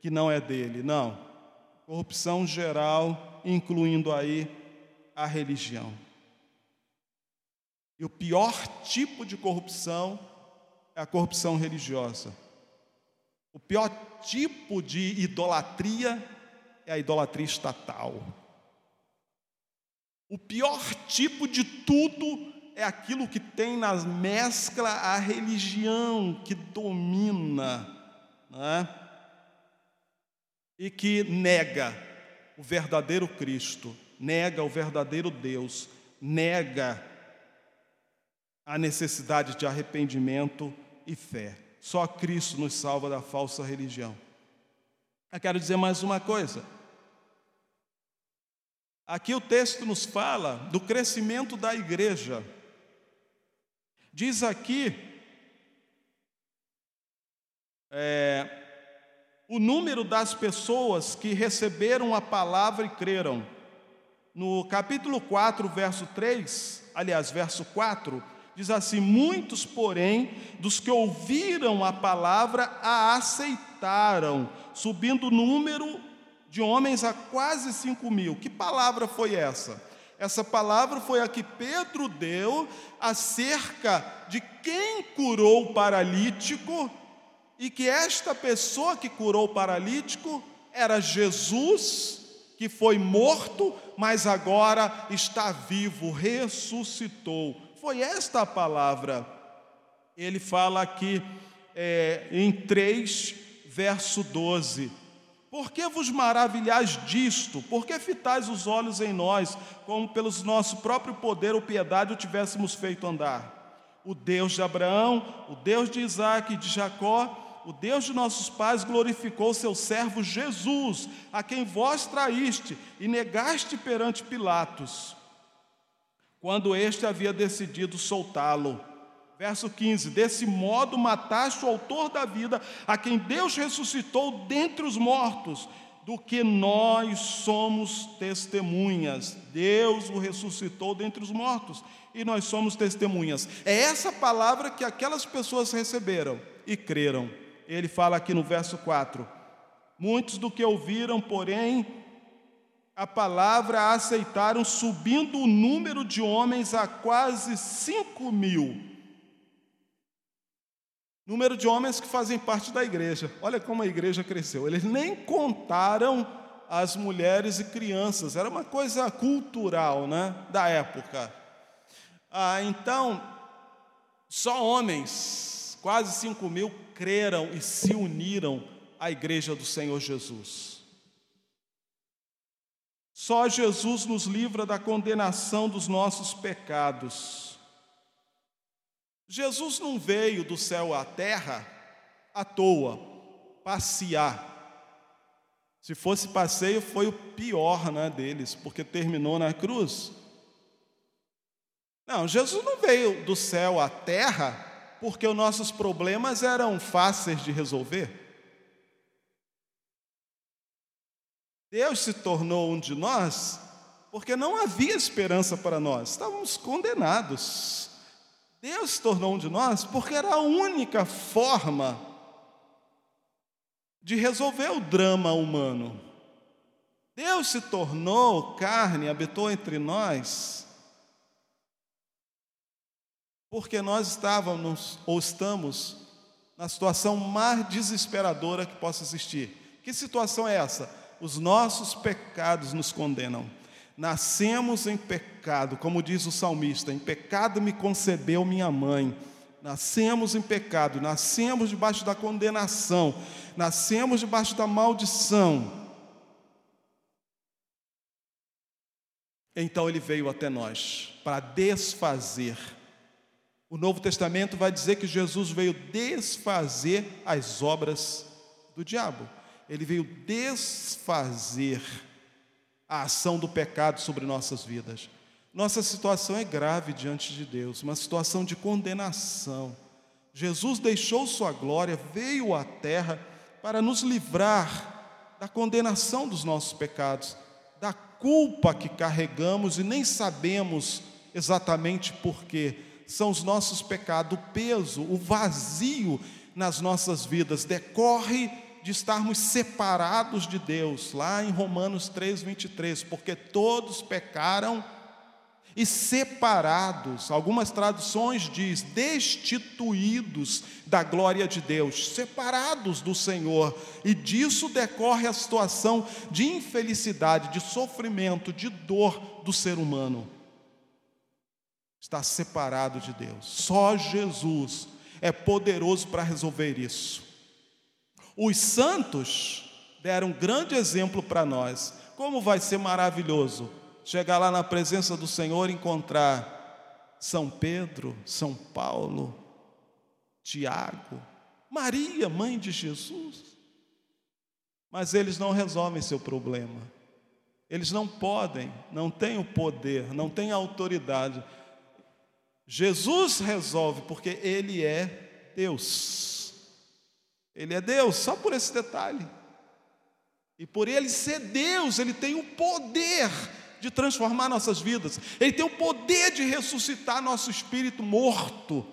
que 0.00 0.10
não 0.10 0.30
é 0.30 0.40
dele, 0.40 0.82
não. 0.82 1.18
Corrupção 1.86 2.46
geral, 2.46 3.40
incluindo 3.44 4.12
aí 4.12 4.61
a 5.14 5.26
religião. 5.26 5.92
E 7.98 8.04
o 8.04 8.10
pior 8.10 8.52
tipo 8.82 9.24
de 9.24 9.36
corrupção 9.36 10.18
é 10.94 11.00
a 11.00 11.06
corrupção 11.06 11.56
religiosa. 11.56 12.34
O 13.52 13.60
pior 13.60 13.88
tipo 14.22 14.82
de 14.82 15.20
idolatria 15.20 16.22
é 16.86 16.92
a 16.92 16.98
idolatria 16.98 17.44
estatal. 17.44 18.14
O 20.28 20.38
pior 20.38 20.80
tipo 21.06 21.46
de 21.46 21.62
tudo 21.62 22.52
é 22.74 22.82
aquilo 22.82 23.28
que 23.28 23.38
tem 23.38 23.76
na 23.76 23.94
mescla 23.94 24.88
a 24.88 25.18
religião 25.18 26.42
que 26.44 26.54
domina, 26.54 27.86
né? 28.48 28.88
e 30.78 30.90
que 30.90 31.22
nega 31.24 31.94
o 32.56 32.62
verdadeiro 32.62 33.28
Cristo, 33.28 33.96
nega 34.22 34.62
o 34.62 34.68
verdadeiro 34.68 35.32
Deus, 35.32 35.88
nega 36.20 37.04
a 38.64 38.78
necessidade 38.78 39.56
de 39.56 39.66
arrependimento 39.66 40.72
e 41.04 41.16
fé. 41.16 41.58
Só 41.80 42.06
Cristo 42.06 42.60
nos 42.60 42.72
salva 42.72 43.10
da 43.10 43.20
falsa 43.20 43.64
religião. 43.64 44.16
Eu 45.32 45.40
quero 45.40 45.58
dizer 45.58 45.76
mais 45.76 46.04
uma 46.04 46.20
coisa. 46.20 46.64
Aqui 49.04 49.34
o 49.34 49.40
texto 49.40 49.84
nos 49.84 50.04
fala 50.04 50.54
do 50.70 50.78
crescimento 50.78 51.56
da 51.56 51.74
igreja. 51.74 52.44
Diz 54.12 54.44
aqui 54.44 54.94
é, 57.90 58.48
o 59.48 59.58
número 59.58 60.04
das 60.04 60.32
pessoas 60.32 61.16
que 61.16 61.34
receberam 61.34 62.14
a 62.14 62.20
palavra 62.20 62.86
e 62.86 62.90
creram. 62.90 63.44
No 64.34 64.64
capítulo 64.64 65.20
4, 65.20 65.68
verso 65.68 66.08
3, 66.14 66.84
aliás, 66.94 67.30
verso 67.30 67.66
4, 67.66 68.22
diz 68.56 68.70
assim: 68.70 68.98
Muitos, 68.98 69.66
porém, 69.66 70.30
dos 70.58 70.80
que 70.80 70.90
ouviram 70.90 71.84
a 71.84 71.92
palavra 71.92 72.64
a 72.82 73.14
aceitaram, 73.14 74.48
subindo 74.72 75.26
o 75.26 75.30
número 75.30 76.00
de 76.48 76.62
homens 76.62 77.04
a 77.04 77.12
quase 77.12 77.74
cinco 77.74 78.10
mil. 78.10 78.34
Que 78.34 78.48
palavra 78.48 79.06
foi 79.06 79.34
essa? 79.34 79.82
Essa 80.18 80.42
palavra 80.42 80.98
foi 80.98 81.20
a 81.20 81.28
que 81.28 81.42
Pedro 81.42 82.08
deu 82.08 82.66
acerca 82.98 84.02
de 84.28 84.40
quem 84.62 85.02
curou 85.14 85.64
o 85.64 85.74
paralítico 85.74 86.90
e 87.58 87.68
que 87.68 87.86
esta 87.86 88.34
pessoa 88.34 88.96
que 88.96 89.10
curou 89.10 89.44
o 89.44 89.52
paralítico 89.52 90.42
era 90.72 91.00
Jesus 91.00 92.21
que 92.62 92.68
foi 92.68 92.96
morto, 92.96 93.74
mas 93.96 94.24
agora 94.24 95.08
está 95.10 95.50
vivo, 95.50 96.12
ressuscitou. 96.12 97.60
Foi 97.80 98.00
esta 98.00 98.42
a 98.42 98.46
palavra. 98.46 99.26
Ele 100.16 100.38
fala 100.38 100.80
aqui 100.80 101.20
é, 101.74 102.28
em 102.30 102.52
3, 102.52 103.34
verso 103.66 104.22
12. 104.22 104.92
Por 105.50 105.72
que 105.72 105.88
vos 105.88 106.08
maravilhais 106.08 107.04
disto? 107.04 107.60
Por 107.62 107.84
que 107.84 107.98
fitais 107.98 108.48
os 108.48 108.68
olhos 108.68 109.00
em 109.00 109.12
nós, 109.12 109.58
como 109.84 110.10
pelos 110.10 110.44
nosso 110.44 110.76
próprio 110.76 111.14
poder 111.14 111.56
ou 111.56 111.60
piedade 111.60 112.12
o 112.12 112.16
tivéssemos 112.16 112.74
feito 112.74 113.04
andar? 113.08 114.00
O 114.04 114.14
Deus 114.14 114.52
de 114.52 114.62
Abraão, 114.62 115.46
o 115.48 115.56
Deus 115.56 115.90
de 115.90 115.98
Isaac 115.98 116.52
e 116.52 116.56
de 116.56 116.68
Jacó, 116.68 117.51
o 117.64 117.72
Deus 117.72 118.04
de 118.04 118.12
nossos 118.12 118.48
pais 118.48 118.84
glorificou 118.84 119.54
seu 119.54 119.74
servo 119.74 120.22
Jesus, 120.22 121.08
a 121.32 121.42
quem 121.42 121.64
vós 121.64 122.06
traíste 122.06 122.76
e 122.98 123.06
negaste 123.06 123.76
perante 123.76 124.22
Pilatos, 124.22 125.16
quando 126.40 126.74
este 126.74 127.06
havia 127.06 127.32
decidido 127.32 127.96
soltá-lo. 127.98 128.80
Verso 129.38 129.68
15: 129.68 130.10
Desse 130.10 130.46
modo 130.46 130.98
mataste 130.98 131.64
o 131.64 131.68
autor 131.68 132.08
da 132.08 132.24
vida, 132.24 132.60
a 132.86 132.96
quem 132.96 133.18
Deus 133.18 133.56
ressuscitou 133.56 134.46
dentre 134.46 134.84
os 134.84 134.96
mortos, 134.96 135.68
do 136.04 136.18
que 136.18 136.42
nós 136.42 137.18
somos 137.18 138.06
testemunhas. 138.18 139.36
Deus 139.52 140.10
o 140.10 140.18
ressuscitou 140.18 140.94
dentre 140.94 141.22
os 141.22 141.30
mortos 141.30 141.82
e 142.14 142.24
nós 142.24 142.44
somos 142.44 142.74
testemunhas. 142.74 143.48
É 143.64 143.82
essa 143.82 144.10
palavra 144.10 144.70
que 144.70 144.84
aquelas 144.84 145.24
pessoas 145.24 145.70
receberam 145.72 146.40
e 146.66 146.76
creram. 146.76 147.41
Ele 147.72 147.88
fala 147.88 148.16
aqui 148.16 148.34
no 148.34 148.42
verso 148.42 148.76
4: 148.78 149.26
Muitos 149.98 150.36
do 150.36 150.50
que 150.50 150.64
ouviram, 150.64 151.20
porém, 151.20 151.86
a 152.94 153.06
palavra 153.06 153.92
aceitaram, 153.92 154.64
subindo 154.64 155.38
o 155.38 155.46
número 155.46 156.04
de 156.04 156.20
homens 156.20 156.74
a 156.74 156.86
quase 156.86 157.56
cinco 157.56 158.30
mil. 158.30 158.90
Número 161.24 161.56
de 161.56 161.66
homens 161.66 162.00
que 162.00 162.06
fazem 162.06 162.38
parte 162.38 162.72
da 162.72 162.84
igreja. 162.84 163.32
Olha 163.40 163.60
como 163.60 163.82
a 163.82 163.86
igreja 163.86 164.24
cresceu. 164.24 164.66
Eles 164.66 164.82
nem 164.84 165.14
contaram 165.14 166.26
as 166.68 166.96
mulheres 166.96 167.60
e 167.60 167.64
crianças. 167.64 168.34
Era 168.34 168.48
uma 168.48 168.64
coisa 168.64 169.10
cultural, 169.10 170.06
né, 170.06 170.34
da 170.50 170.68
época. 170.68 171.32
Ah, 172.30 172.62
então, 172.62 173.22
só 174.28 174.64
homens, 174.64 175.78
quase 175.80 176.12
5 176.18 176.48
mil, 176.50 176.72
creram 176.94 177.52
e 177.52 177.60
se 177.60 177.94
uniram 177.94 178.66
à 178.98 179.10
igreja 179.10 179.54
do 179.54 179.64
Senhor 179.64 180.00
Jesus. 180.00 180.80
Só 183.12 183.48
Jesus 183.48 184.06
nos 184.06 184.24
livra 184.24 184.66
da 184.66 184.78
condenação 184.78 185.68
dos 185.68 185.86
nossos 185.88 186.34
pecados. 186.34 187.58
Jesus 189.28 189.78
não 189.78 189.98
veio 189.98 190.44
do 190.44 190.56
céu 190.56 190.92
à 190.92 191.04
terra 191.04 191.66
à 192.34 192.44
toa, 192.44 192.98
passear. 193.62 194.50
Se 195.80 195.94
fosse 195.94 196.28
passeio, 196.28 196.80
foi 196.80 197.06
o 197.06 197.12
pior 197.12 197.90
né, 197.90 198.08
deles, 198.08 198.54
porque 198.54 198.84
terminou 198.84 199.38
na 199.38 199.52
cruz. 199.52 200.12
Não, 202.06 202.26
Jesus 202.26 202.64
não 202.64 202.76
veio 202.78 203.24
do 203.24 203.34
céu 203.34 203.80
à 203.80 203.88
terra 203.88 204.71
porque 205.02 205.26
os 205.26 205.34
nossos 205.34 205.72
problemas 205.72 206.44
eram 206.44 206.78
fáceis 206.78 207.42
de 207.42 207.50
resolver. 207.50 208.08
Deus 211.68 211.98
se 211.98 212.12
tornou 212.12 212.70
um 212.70 212.78
de 212.78 212.94
nós 212.94 213.58
porque 214.12 214.36
não 214.36 214.62
havia 214.62 214.94
esperança 214.94 215.56
para 215.56 215.80
nós, 215.80 216.10
estávamos 216.10 216.56
condenados. 216.56 217.90
Deus 218.60 218.92
se 218.92 219.02
tornou 219.02 219.34
um 219.34 219.38
de 219.38 219.50
nós 219.50 219.84
porque 219.84 220.14
era 220.14 220.34
a 220.34 220.40
única 220.40 221.04
forma 221.04 221.98
de 224.00 224.14
resolver 224.14 224.70
o 224.70 224.78
drama 224.78 225.32
humano. 225.32 226.00
Deus 227.16 227.48
se 227.48 227.60
tornou 227.60 228.54
carne, 228.54 229.08
habitou 229.08 229.50
entre 229.50 229.80
nós, 229.80 230.64
porque 233.52 233.82
nós 233.82 234.08
estávamos 234.08 234.98
ou 235.04 235.18
estamos 235.18 235.98
na 236.56 236.70
situação 236.70 237.18
mais 237.18 237.68
desesperadora 237.68 238.64
que 238.64 238.74
possa 238.76 239.04
existir. 239.04 239.78
Que 239.82 239.92
situação 239.92 240.48
é 240.48 240.56
essa? 240.56 240.90
Os 241.20 241.38
nossos 241.38 241.94
pecados 241.94 242.72
nos 242.72 242.92
condenam. 242.92 243.44
Nascemos 243.94 244.86
em 244.86 244.96
pecado, 244.96 245.76
como 245.76 246.02
diz 246.02 246.24
o 246.24 246.32
salmista: 246.32 246.94
em 246.94 246.98
pecado 246.98 247.60
me 247.60 247.74
concebeu 247.74 248.42
minha 248.42 248.70
mãe. 248.70 249.14
Nascemos 249.60 250.34
em 250.34 250.40
pecado, 250.40 250.98
nascemos 250.98 251.68
debaixo 251.68 252.06
da 252.06 252.14
condenação, 252.14 253.14
nascemos 253.54 254.20
debaixo 254.20 254.54
da 254.56 254.66
maldição. 254.66 255.90
Então 259.54 259.90
ele 259.90 260.00
veio 260.00 260.30
até 260.30 260.48
nós 260.48 261.20
para 261.22 261.38
desfazer. 261.38 262.56
O 263.72 263.78
Novo 263.78 264.00
Testamento 264.00 264.54
vai 264.54 264.70
dizer 264.70 264.96
que 264.96 265.06
Jesus 265.06 265.48
veio 265.48 265.72
desfazer 265.72 267.22
as 267.24 267.62
obras 267.62 268.26
do 268.76 268.84
diabo. 268.84 269.26
Ele 269.66 269.86
veio 269.86 270.04
desfazer 270.04 271.80
a 272.86 273.04
ação 273.04 273.38
do 273.38 273.48
pecado 273.48 273.98
sobre 273.98 274.26
nossas 274.26 274.62
vidas. 274.62 275.08
Nossa 275.54 275.82
situação 275.82 276.36
é 276.36 276.44
grave 276.44 276.92
diante 276.92 277.32
de 277.32 277.46
Deus, 277.46 277.82
uma 277.82 277.96
situação 277.96 278.44
de 278.44 278.54
condenação. 278.54 279.74
Jesus 280.34 280.78
deixou 280.78 281.26
sua 281.26 281.50
glória, 281.50 281.98
veio 282.12 282.54
à 282.54 282.64
terra 282.64 283.18
para 283.62 283.80
nos 283.80 284.02
livrar 284.02 285.36
da 285.40 285.48
condenação 285.48 286.28
dos 286.28 286.44
nossos 286.44 286.74
pecados, 286.74 287.38
da 287.80 287.94
culpa 287.94 288.74
que 288.74 288.90
carregamos 288.90 289.78
e 289.78 289.82
nem 289.82 290.04
sabemos 290.04 291.00
exatamente 291.34 292.12
porquê. 292.12 292.91
São 293.06 293.30
os 293.30 293.42
nossos 293.42 293.82
pecados, 293.82 294.38
o 294.38 294.42
peso, 294.52 295.02
o 295.02 295.16
vazio 295.16 296.20
nas 296.54 296.80
nossas 296.80 297.24
vidas 297.24 297.64
decorre 297.64 298.50
de 298.82 298.90
estarmos 298.90 299.38
separados 299.38 300.46
de 300.46 300.58
Deus, 300.58 301.12
lá 301.12 301.44
em 301.44 301.50
Romanos 301.50 302.08
3, 302.08 302.42
23, 302.42 303.04
porque 303.04 303.36
todos 303.36 304.02
pecaram 304.02 304.84
e 305.74 305.86
separados, 305.86 307.30
algumas 307.30 307.70
traduções 307.70 308.42
diz 308.42 308.82
destituídos 308.82 310.64
da 310.84 311.02
glória 311.02 311.48
de 311.48 311.62
Deus, 311.62 312.08
separados 312.14 313.00
do 313.00 313.14
Senhor, 313.14 313.74
e 314.04 314.14
disso 314.14 314.68
decorre 314.68 315.26
a 315.26 315.32
situação 315.32 316.06
de 316.30 316.44
infelicidade, 316.44 317.52
de 317.52 317.60
sofrimento, 317.60 318.52
de 318.52 318.68
dor 318.68 319.42
do 319.44 319.52
ser 319.52 319.78
humano. 319.78 320.28
Está 322.02 322.20
separado 322.20 322.98
de 322.98 323.12
Deus. 323.12 323.46
Só 323.46 323.96
Jesus 323.96 324.88
é 325.20 325.30
poderoso 325.30 326.08
para 326.08 326.24
resolver 326.24 326.76
isso. 326.76 327.22
Os 328.36 328.56
santos 328.56 329.72
deram 330.02 330.26
um 330.26 330.32
grande 330.32 330.74
exemplo 330.74 331.22
para 331.22 331.46
nós. 331.46 331.94
Como 332.16 332.40
vai 332.40 332.58
ser 332.58 332.76
maravilhoso 332.76 333.70
chegar 334.04 334.38
lá 334.38 334.50
na 334.50 334.64
presença 334.64 335.16
do 335.16 335.28
Senhor 335.28 335.70
e 335.70 335.74
encontrar 335.74 337.16
São 337.20 337.48
Pedro, 337.48 338.16
São 338.26 338.52
Paulo, 338.52 339.38
Tiago, 340.42 341.22
Maria, 341.70 342.28
mãe 342.28 342.58
de 342.58 342.72
Jesus. 342.72 343.44
Mas 344.90 345.14
eles 345.14 345.38
não 345.38 345.52
resolvem 345.52 346.02
seu 346.02 346.18
problema. 346.18 346.82
Eles 347.70 347.92
não 347.92 348.08
podem, 348.08 348.72
não 348.90 349.08
têm 349.08 349.38
o 349.38 349.44
poder, 349.44 350.12
não 350.12 350.28
têm 350.28 350.50
a 350.50 350.56
autoridade. 350.56 351.42
Jesus 352.74 353.40
resolve 353.40 354.00
porque 354.08 354.30
Ele 354.42 354.82
é 354.82 355.52
Deus. 355.54 356.54
Ele 357.54 357.74
é 357.74 357.82
Deus, 357.82 358.16
só 358.16 358.34
por 358.34 358.54
esse 358.54 358.72
detalhe. 358.72 359.28
E 360.58 360.66
por 360.66 360.88
ele 360.88 361.10
ser 361.10 361.38
Deus, 361.38 361.98
ele 361.98 362.14
tem 362.14 362.34
o 362.34 362.42
poder 362.42 363.30
de 363.78 363.90
transformar 363.90 364.48
nossas 364.48 364.80
vidas, 364.80 365.20
ele 365.38 365.52
tem 365.52 365.66
o 365.66 365.76
poder 365.76 366.30
de 366.30 366.44
ressuscitar 366.44 367.20
nosso 367.20 367.50
espírito 367.50 368.02
morto. 368.02 368.86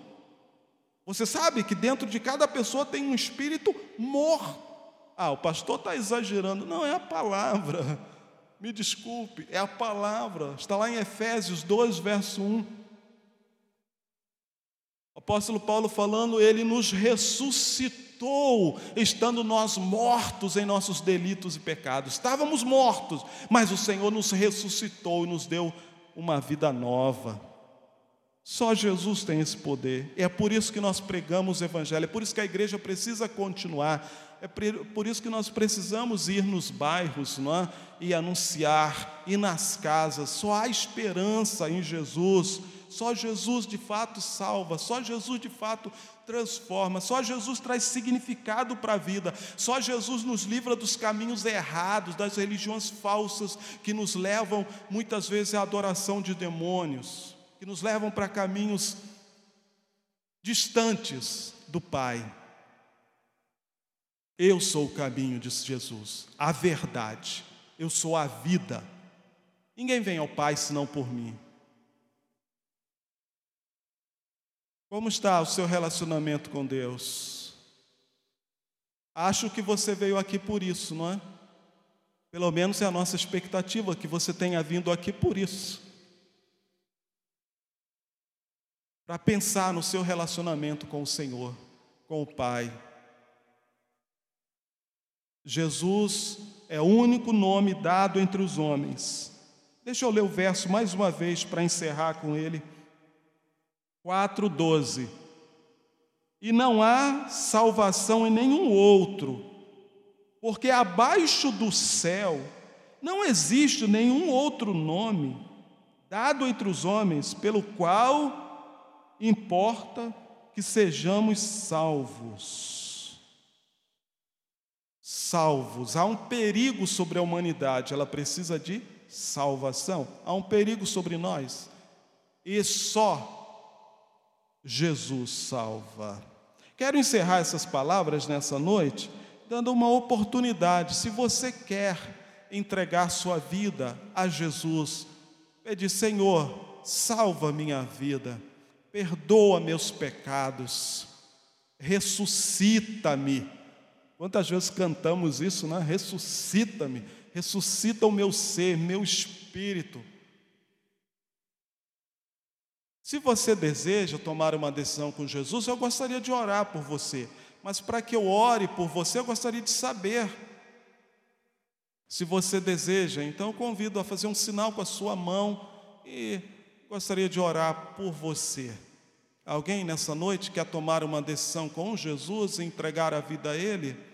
Você 1.06 1.24
sabe 1.24 1.64
que 1.64 1.74
dentro 1.74 2.06
de 2.06 2.20
cada 2.20 2.46
pessoa 2.46 2.84
tem 2.84 3.02
um 3.02 3.14
espírito 3.14 3.74
morto. 3.96 4.62
Ah, 5.16 5.30
o 5.30 5.38
pastor 5.38 5.78
está 5.78 5.96
exagerando. 5.96 6.66
Não, 6.66 6.84
é 6.84 6.94
a 6.94 7.00
palavra. 7.00 7.98
Me 8.60 8.72
desculpe, 8.72 9.48
é 9.50 9.56
a 9.56 9.66
palavra. 9.66 10.54
Está 10.58 10.76
lá 10.76 10.90
em 10.90 10.96
Efésios 10.96 11.62
2, 11.62 11.98
verso 11.98 12.42
1. 12.42 12.79
Apóstolo 15.20 15.60
Paulo 15.60 15.88
falando, 15.88 16.40
ele 16.40 16.64
nos 16.64 16.90
ressuscitou, 16.92 18.80
estando 18.96 19.44
nós 19.44 19.76
mortos 19.76 20.56
em 20.56 20.64
nossos 20.64 21.00
delitos 21.02 21.56
e 21.56 21.60
pecados. 21.60 22.14
Estávamos 22.14 22.62
mortos, 22.62 23.22
mas 23.48 23.70
o 23.70 23.76
Senhor 23.76 24.10
nos 24.10 24.30
ressuscitou 24.30 25.24
e 25.24 25.28
nos 25.28 25.46
deu 25.46 25.72
uma 26.16 26.40
vida 26.40 26.72
nova. 26.72 27.40
Só 28.42 28.74
Jesus 28.74 29.22
tem 29.22 29.40
esse 29.40 29.58
poder. 29.58 30.12
É 30.16 30.26
por 30.26 30.50
isso 30.52 30.72
que 30.72 30.80
nós 30.80 30.98
pregamos 31.00 31.60
o 31.60 31.64
Evangelho, 31.64 32.04
é 32.04 32.08
por 32.08 32.22
isso 32.22 32.34
que 32.34 32.40
a 32.40 32.44
igreja 32.44 32.78
precisa 32.78 33.28
continuar, 33.28 34.10
é 34.40 34.48
por 34.48 35.06
isso 35.06 35.22
que 35.22 35.28
nós 35.28 35.50
precisamos 35.50 36.30
ir 36.30 36.42
nos 36.42 36.70
bairros 36.70 37.36
não 37.36 37.54
é? 37.54 37.68
e 38.00 38.14
anunciar, 38.14 39.22
ir 39.26 39.36
nas 39.36 39.76
casas. 39.76 40.30
Só 40.30 40.54
há 40.54 40.66
esperança 40.66 41.68
em 41.68 41.82
Jesus. 41.82 42.62
Só 42.90 43.14
Jesus 43.14 43.66
de 43.66 43.78
fato 43.78 44.20
salva, 44.20 44.76
só 44.76 45.02
Jesus 45.02 45.40
de 45.40 45.48
fato 45.48 45.90
transforma, 46.26 47.00
só 47.00 47.22
Jesus 47.22 47.58
traz 47.58 47.84
significado 47.84 48.76
para 48.76 48.94
a 48.94 48.98
vida, 48.98 49.32
só 49.56 49.80
Jesus 49.80 50.22
nos 50.24 50.42
livra 50.42 50.76
dos 50.76 50.96
caminhos 50.96 51.44
errados, 51.46 52.14
das 52.14 52.36
religiões 52.36 52.90
falsas 52.90 53.56
que 53.82 53.94
nos 53.94 54.14
levam 54.14 54.66
muitas 54.90 55.28
vezes 55.28 55.54
à 55.54 55.62
adoração 55.62 56.20
de 56.20 56.34
demônios 56.34 57.40
que 57.60 57.66
nos 57.66 57.82
levam 57.82 58.10
para 58.10 58.26
caminhos 58.26 58.96
distantes 60.42 61.52
do 61.68 61.78
Pai. 61.78 62.24
Eu 64.38 64.58
sou 64.58 64.86
o 64.86 64.94
caminho, 64.94 65.38
disse 65.38 65.66
Jesus, 65.66 66.26
a 66.38 66.52
verdade, 66.52 67.44
eu 67.78 67.90
sou 67.90 68.16
a 68.16 68.26
vida. 68.26 68.82
Ninguém 69.76 70.00
vem 70.00 70.16
ao 70.16 70.26
Pai 70.26 70.56
senão 70.56 70.86
por 70.86 71.12
mim. 71.12 71.38
Como 74.90 75.08
está 75.08 75.40
o 75.40 75.46
seu 75.46 75.64
relacionamento 75.64 76.50
com 76.50 76.66
Deus? 76.66 77.54
Acho 79.14 79.48
que 79.48 79.62
você 79.62 79.94
veio 79.94 80.18
aqui 80.18 80.38
por 80.38 80.62
isso, 80.62 80.94
não 80.94 81.12
é? 81.12 81.20
Pelo 82.30 82.50
menos 82.50 82.82
é 82.82 82.84
a 82.84 82.90
nossa 82.90 83.16
expectativa 83.16 83.96
que 83.96 84.06
você 84.06 84.34
tenha 84.34 84.62
vindo 84.62 84.92
aqui 84.92 85.10
por 85.10 85.38
isso. 85.38 85.88
para 89.10 89.18
pensar 89.18 89.74
no 89.74 89.82
seu 89.82 90.02
relacionamento 90.02 90.86
com 90.86 91.02
o 91.02 91.06
Senhor, 91.06 91.52
com 92.06 92.22
o 92.22 92.26
Pai. 92.26 92.72
Jesus 95.44 96.38
é 96.68 96.80
o 96.80 96.84
único 96.84 97.32
nome 97.32 97.74
dado 97.74 98.20
entre 98.20 98.40
os 98.40 98.56
homens. 98.56 99.36
Deixa 99.84 100.04
eu 100.04 100.12
ler 100.12 100.20
o 100.20 100.28
verso 100.28 100.68
mais 100.68 100.94
uma 100.94 101.10
vez 101.10 101.42
para 101.42 101.60
encerrar 101.60 102.20
com 102.20 102.36
ele. 102.36 102.62
4:12. 104.04 105.08
E 106.40 106.52
não 106.52 106.82
há 106.82 107.28
salvação 107.28 108.26
em 108.26 108.30
nenhum 108.30 108.70
outro, 108.72 109.44
porque 110.40 110.70
abaixo 110.70 111.52
do 111.52 111.70
céu 111.70 112.40
não 113.02 113.24
existe 113.24 113.86
nenhum 113.86 114.30
outro 114.30 114.72
nome 114.72 115.36
dado 116.08 116.46
entre 116.46 116.68
os 116.68 116.84
homens 116.84 117.32
pelo 117.32 117.62
qual 117.62 119.14
importa 119.20 120.14
que 120.52 120.62
sejamos 120.62 121.38
salvos. 121.38 123.20
Salvos. 125.00 125.96
Há 125.96 126.04
um 126.04 126.16
perigo 126.16 126.86
sobre 126.86 127.18
a 127.18 127.22
humanidade, 127.22 127.94
ela 127.94 128.06
precisa 128.06 128.58
de 128.58 128.82
salvação. 129.08 130.08
Há 130.24 130.32
um 130.32 130.42
perigo 130.42 130.86
sobre 130.86 131.16
nós. 131.16 131.70
E 132.44 132.62
só 132.64 133.39
Jesus 134.64 135.30
salva. 135.30 136.22
Quero 136.76 136.96
encerrar 136.98 137.38
essas 137.38 137.66
palavras 137.66 138.26
nessa 138.26 138.58
noite, 138.58 139.10
dando 139.48 139.72
uma 139.72 139.88
oportunidade. 139.90 140.96
Se 140.96 141.10
você 141.10 141.52
quer 141.52 142.48
entregar 142.50 143.10
sua 143.10 143.38
vida 143.38 143.98
a 144.14 144.26
Jesus, 144.28 145.06
pede, 145.62 145.88
Senhor, 145.88 146.80
salva 146.84 147.52
minha 147.52 147.82
vida 147.82 148.40
perdoa 148.92 149.60
meus 149.60 149.90
pecados, 149.90 151.06
ressuscita-me. 151.78 153.48
Quantas 154.16 154.48
vezes 154.50 154.68
cantamos 154.68 155.40
isso, 155.40 155.66
né? 155.66 155.78
Ressuscita-me, 155.80 157.04
ressuscita 157.32 158.06
o 158.06 158.12
meu 158.12 158.32
ser, 158.32 158.76
meu 158.76 159.02
espírito. 159.02 160.02
Se 163.10 163.18
você 163.18 163.56
deseja 163.56 164.20
tomar 164.20 164.54
uma 164.54 164.70
decisão 164.70 165.10
com 165.10 165.26
Jesus, 165.26 165.66
eu 165.66 165.76
gostaria 165.76 166.20
de 166.20 166.30
orar 166.30 166.66
por 166.66 166.80
você, 166.80 167.28
mas 167.60 167.80
para 167.80 168.00
que 168.00 168.14
eu 168.14 168.24
ore 168.28 168.68
por 168.68 168.86
você, 168.86 169.18
eu 169.18 169.24
gostaria 169.24 169.60
de 169.60 169.68
saber. 169.68 170.30
Se 172.06 172.24
você 172.24 172.60
deseja, 172.60 173.24
então 173.24 173.48
eu 173.48 173.52
convido 173.52 173.98
a 173.98 174.04
fazer 174.04 174.28
um 174.28 174.34
sinal 174.34 174.70
com 174.70 174.80
a 174.80 174.84
sua 174.84 175.16
mão 175.16 175.68
e 176.06 176.40
gostaria 176.88 177.28
de 177.28 177.40
orar 177.40 177.94
por 177.96 178.12
você. 178.12 178.72
Alguém 179.44 179.82
nessa 179.82 180.14
noite 180.14 180.52
quer 180.52 180.66
tomar 180.66 181.02
uma 181.02 181.20
decisão 181.20 181.68
com 181.68 181.96
Jesus 181.96 182.60
e 182.60 182.64
entregar 182.64 183.12
a 183.12 183.18
vida 183.18 183.50
a 183.50 183.56
Ele? 183.56 183.96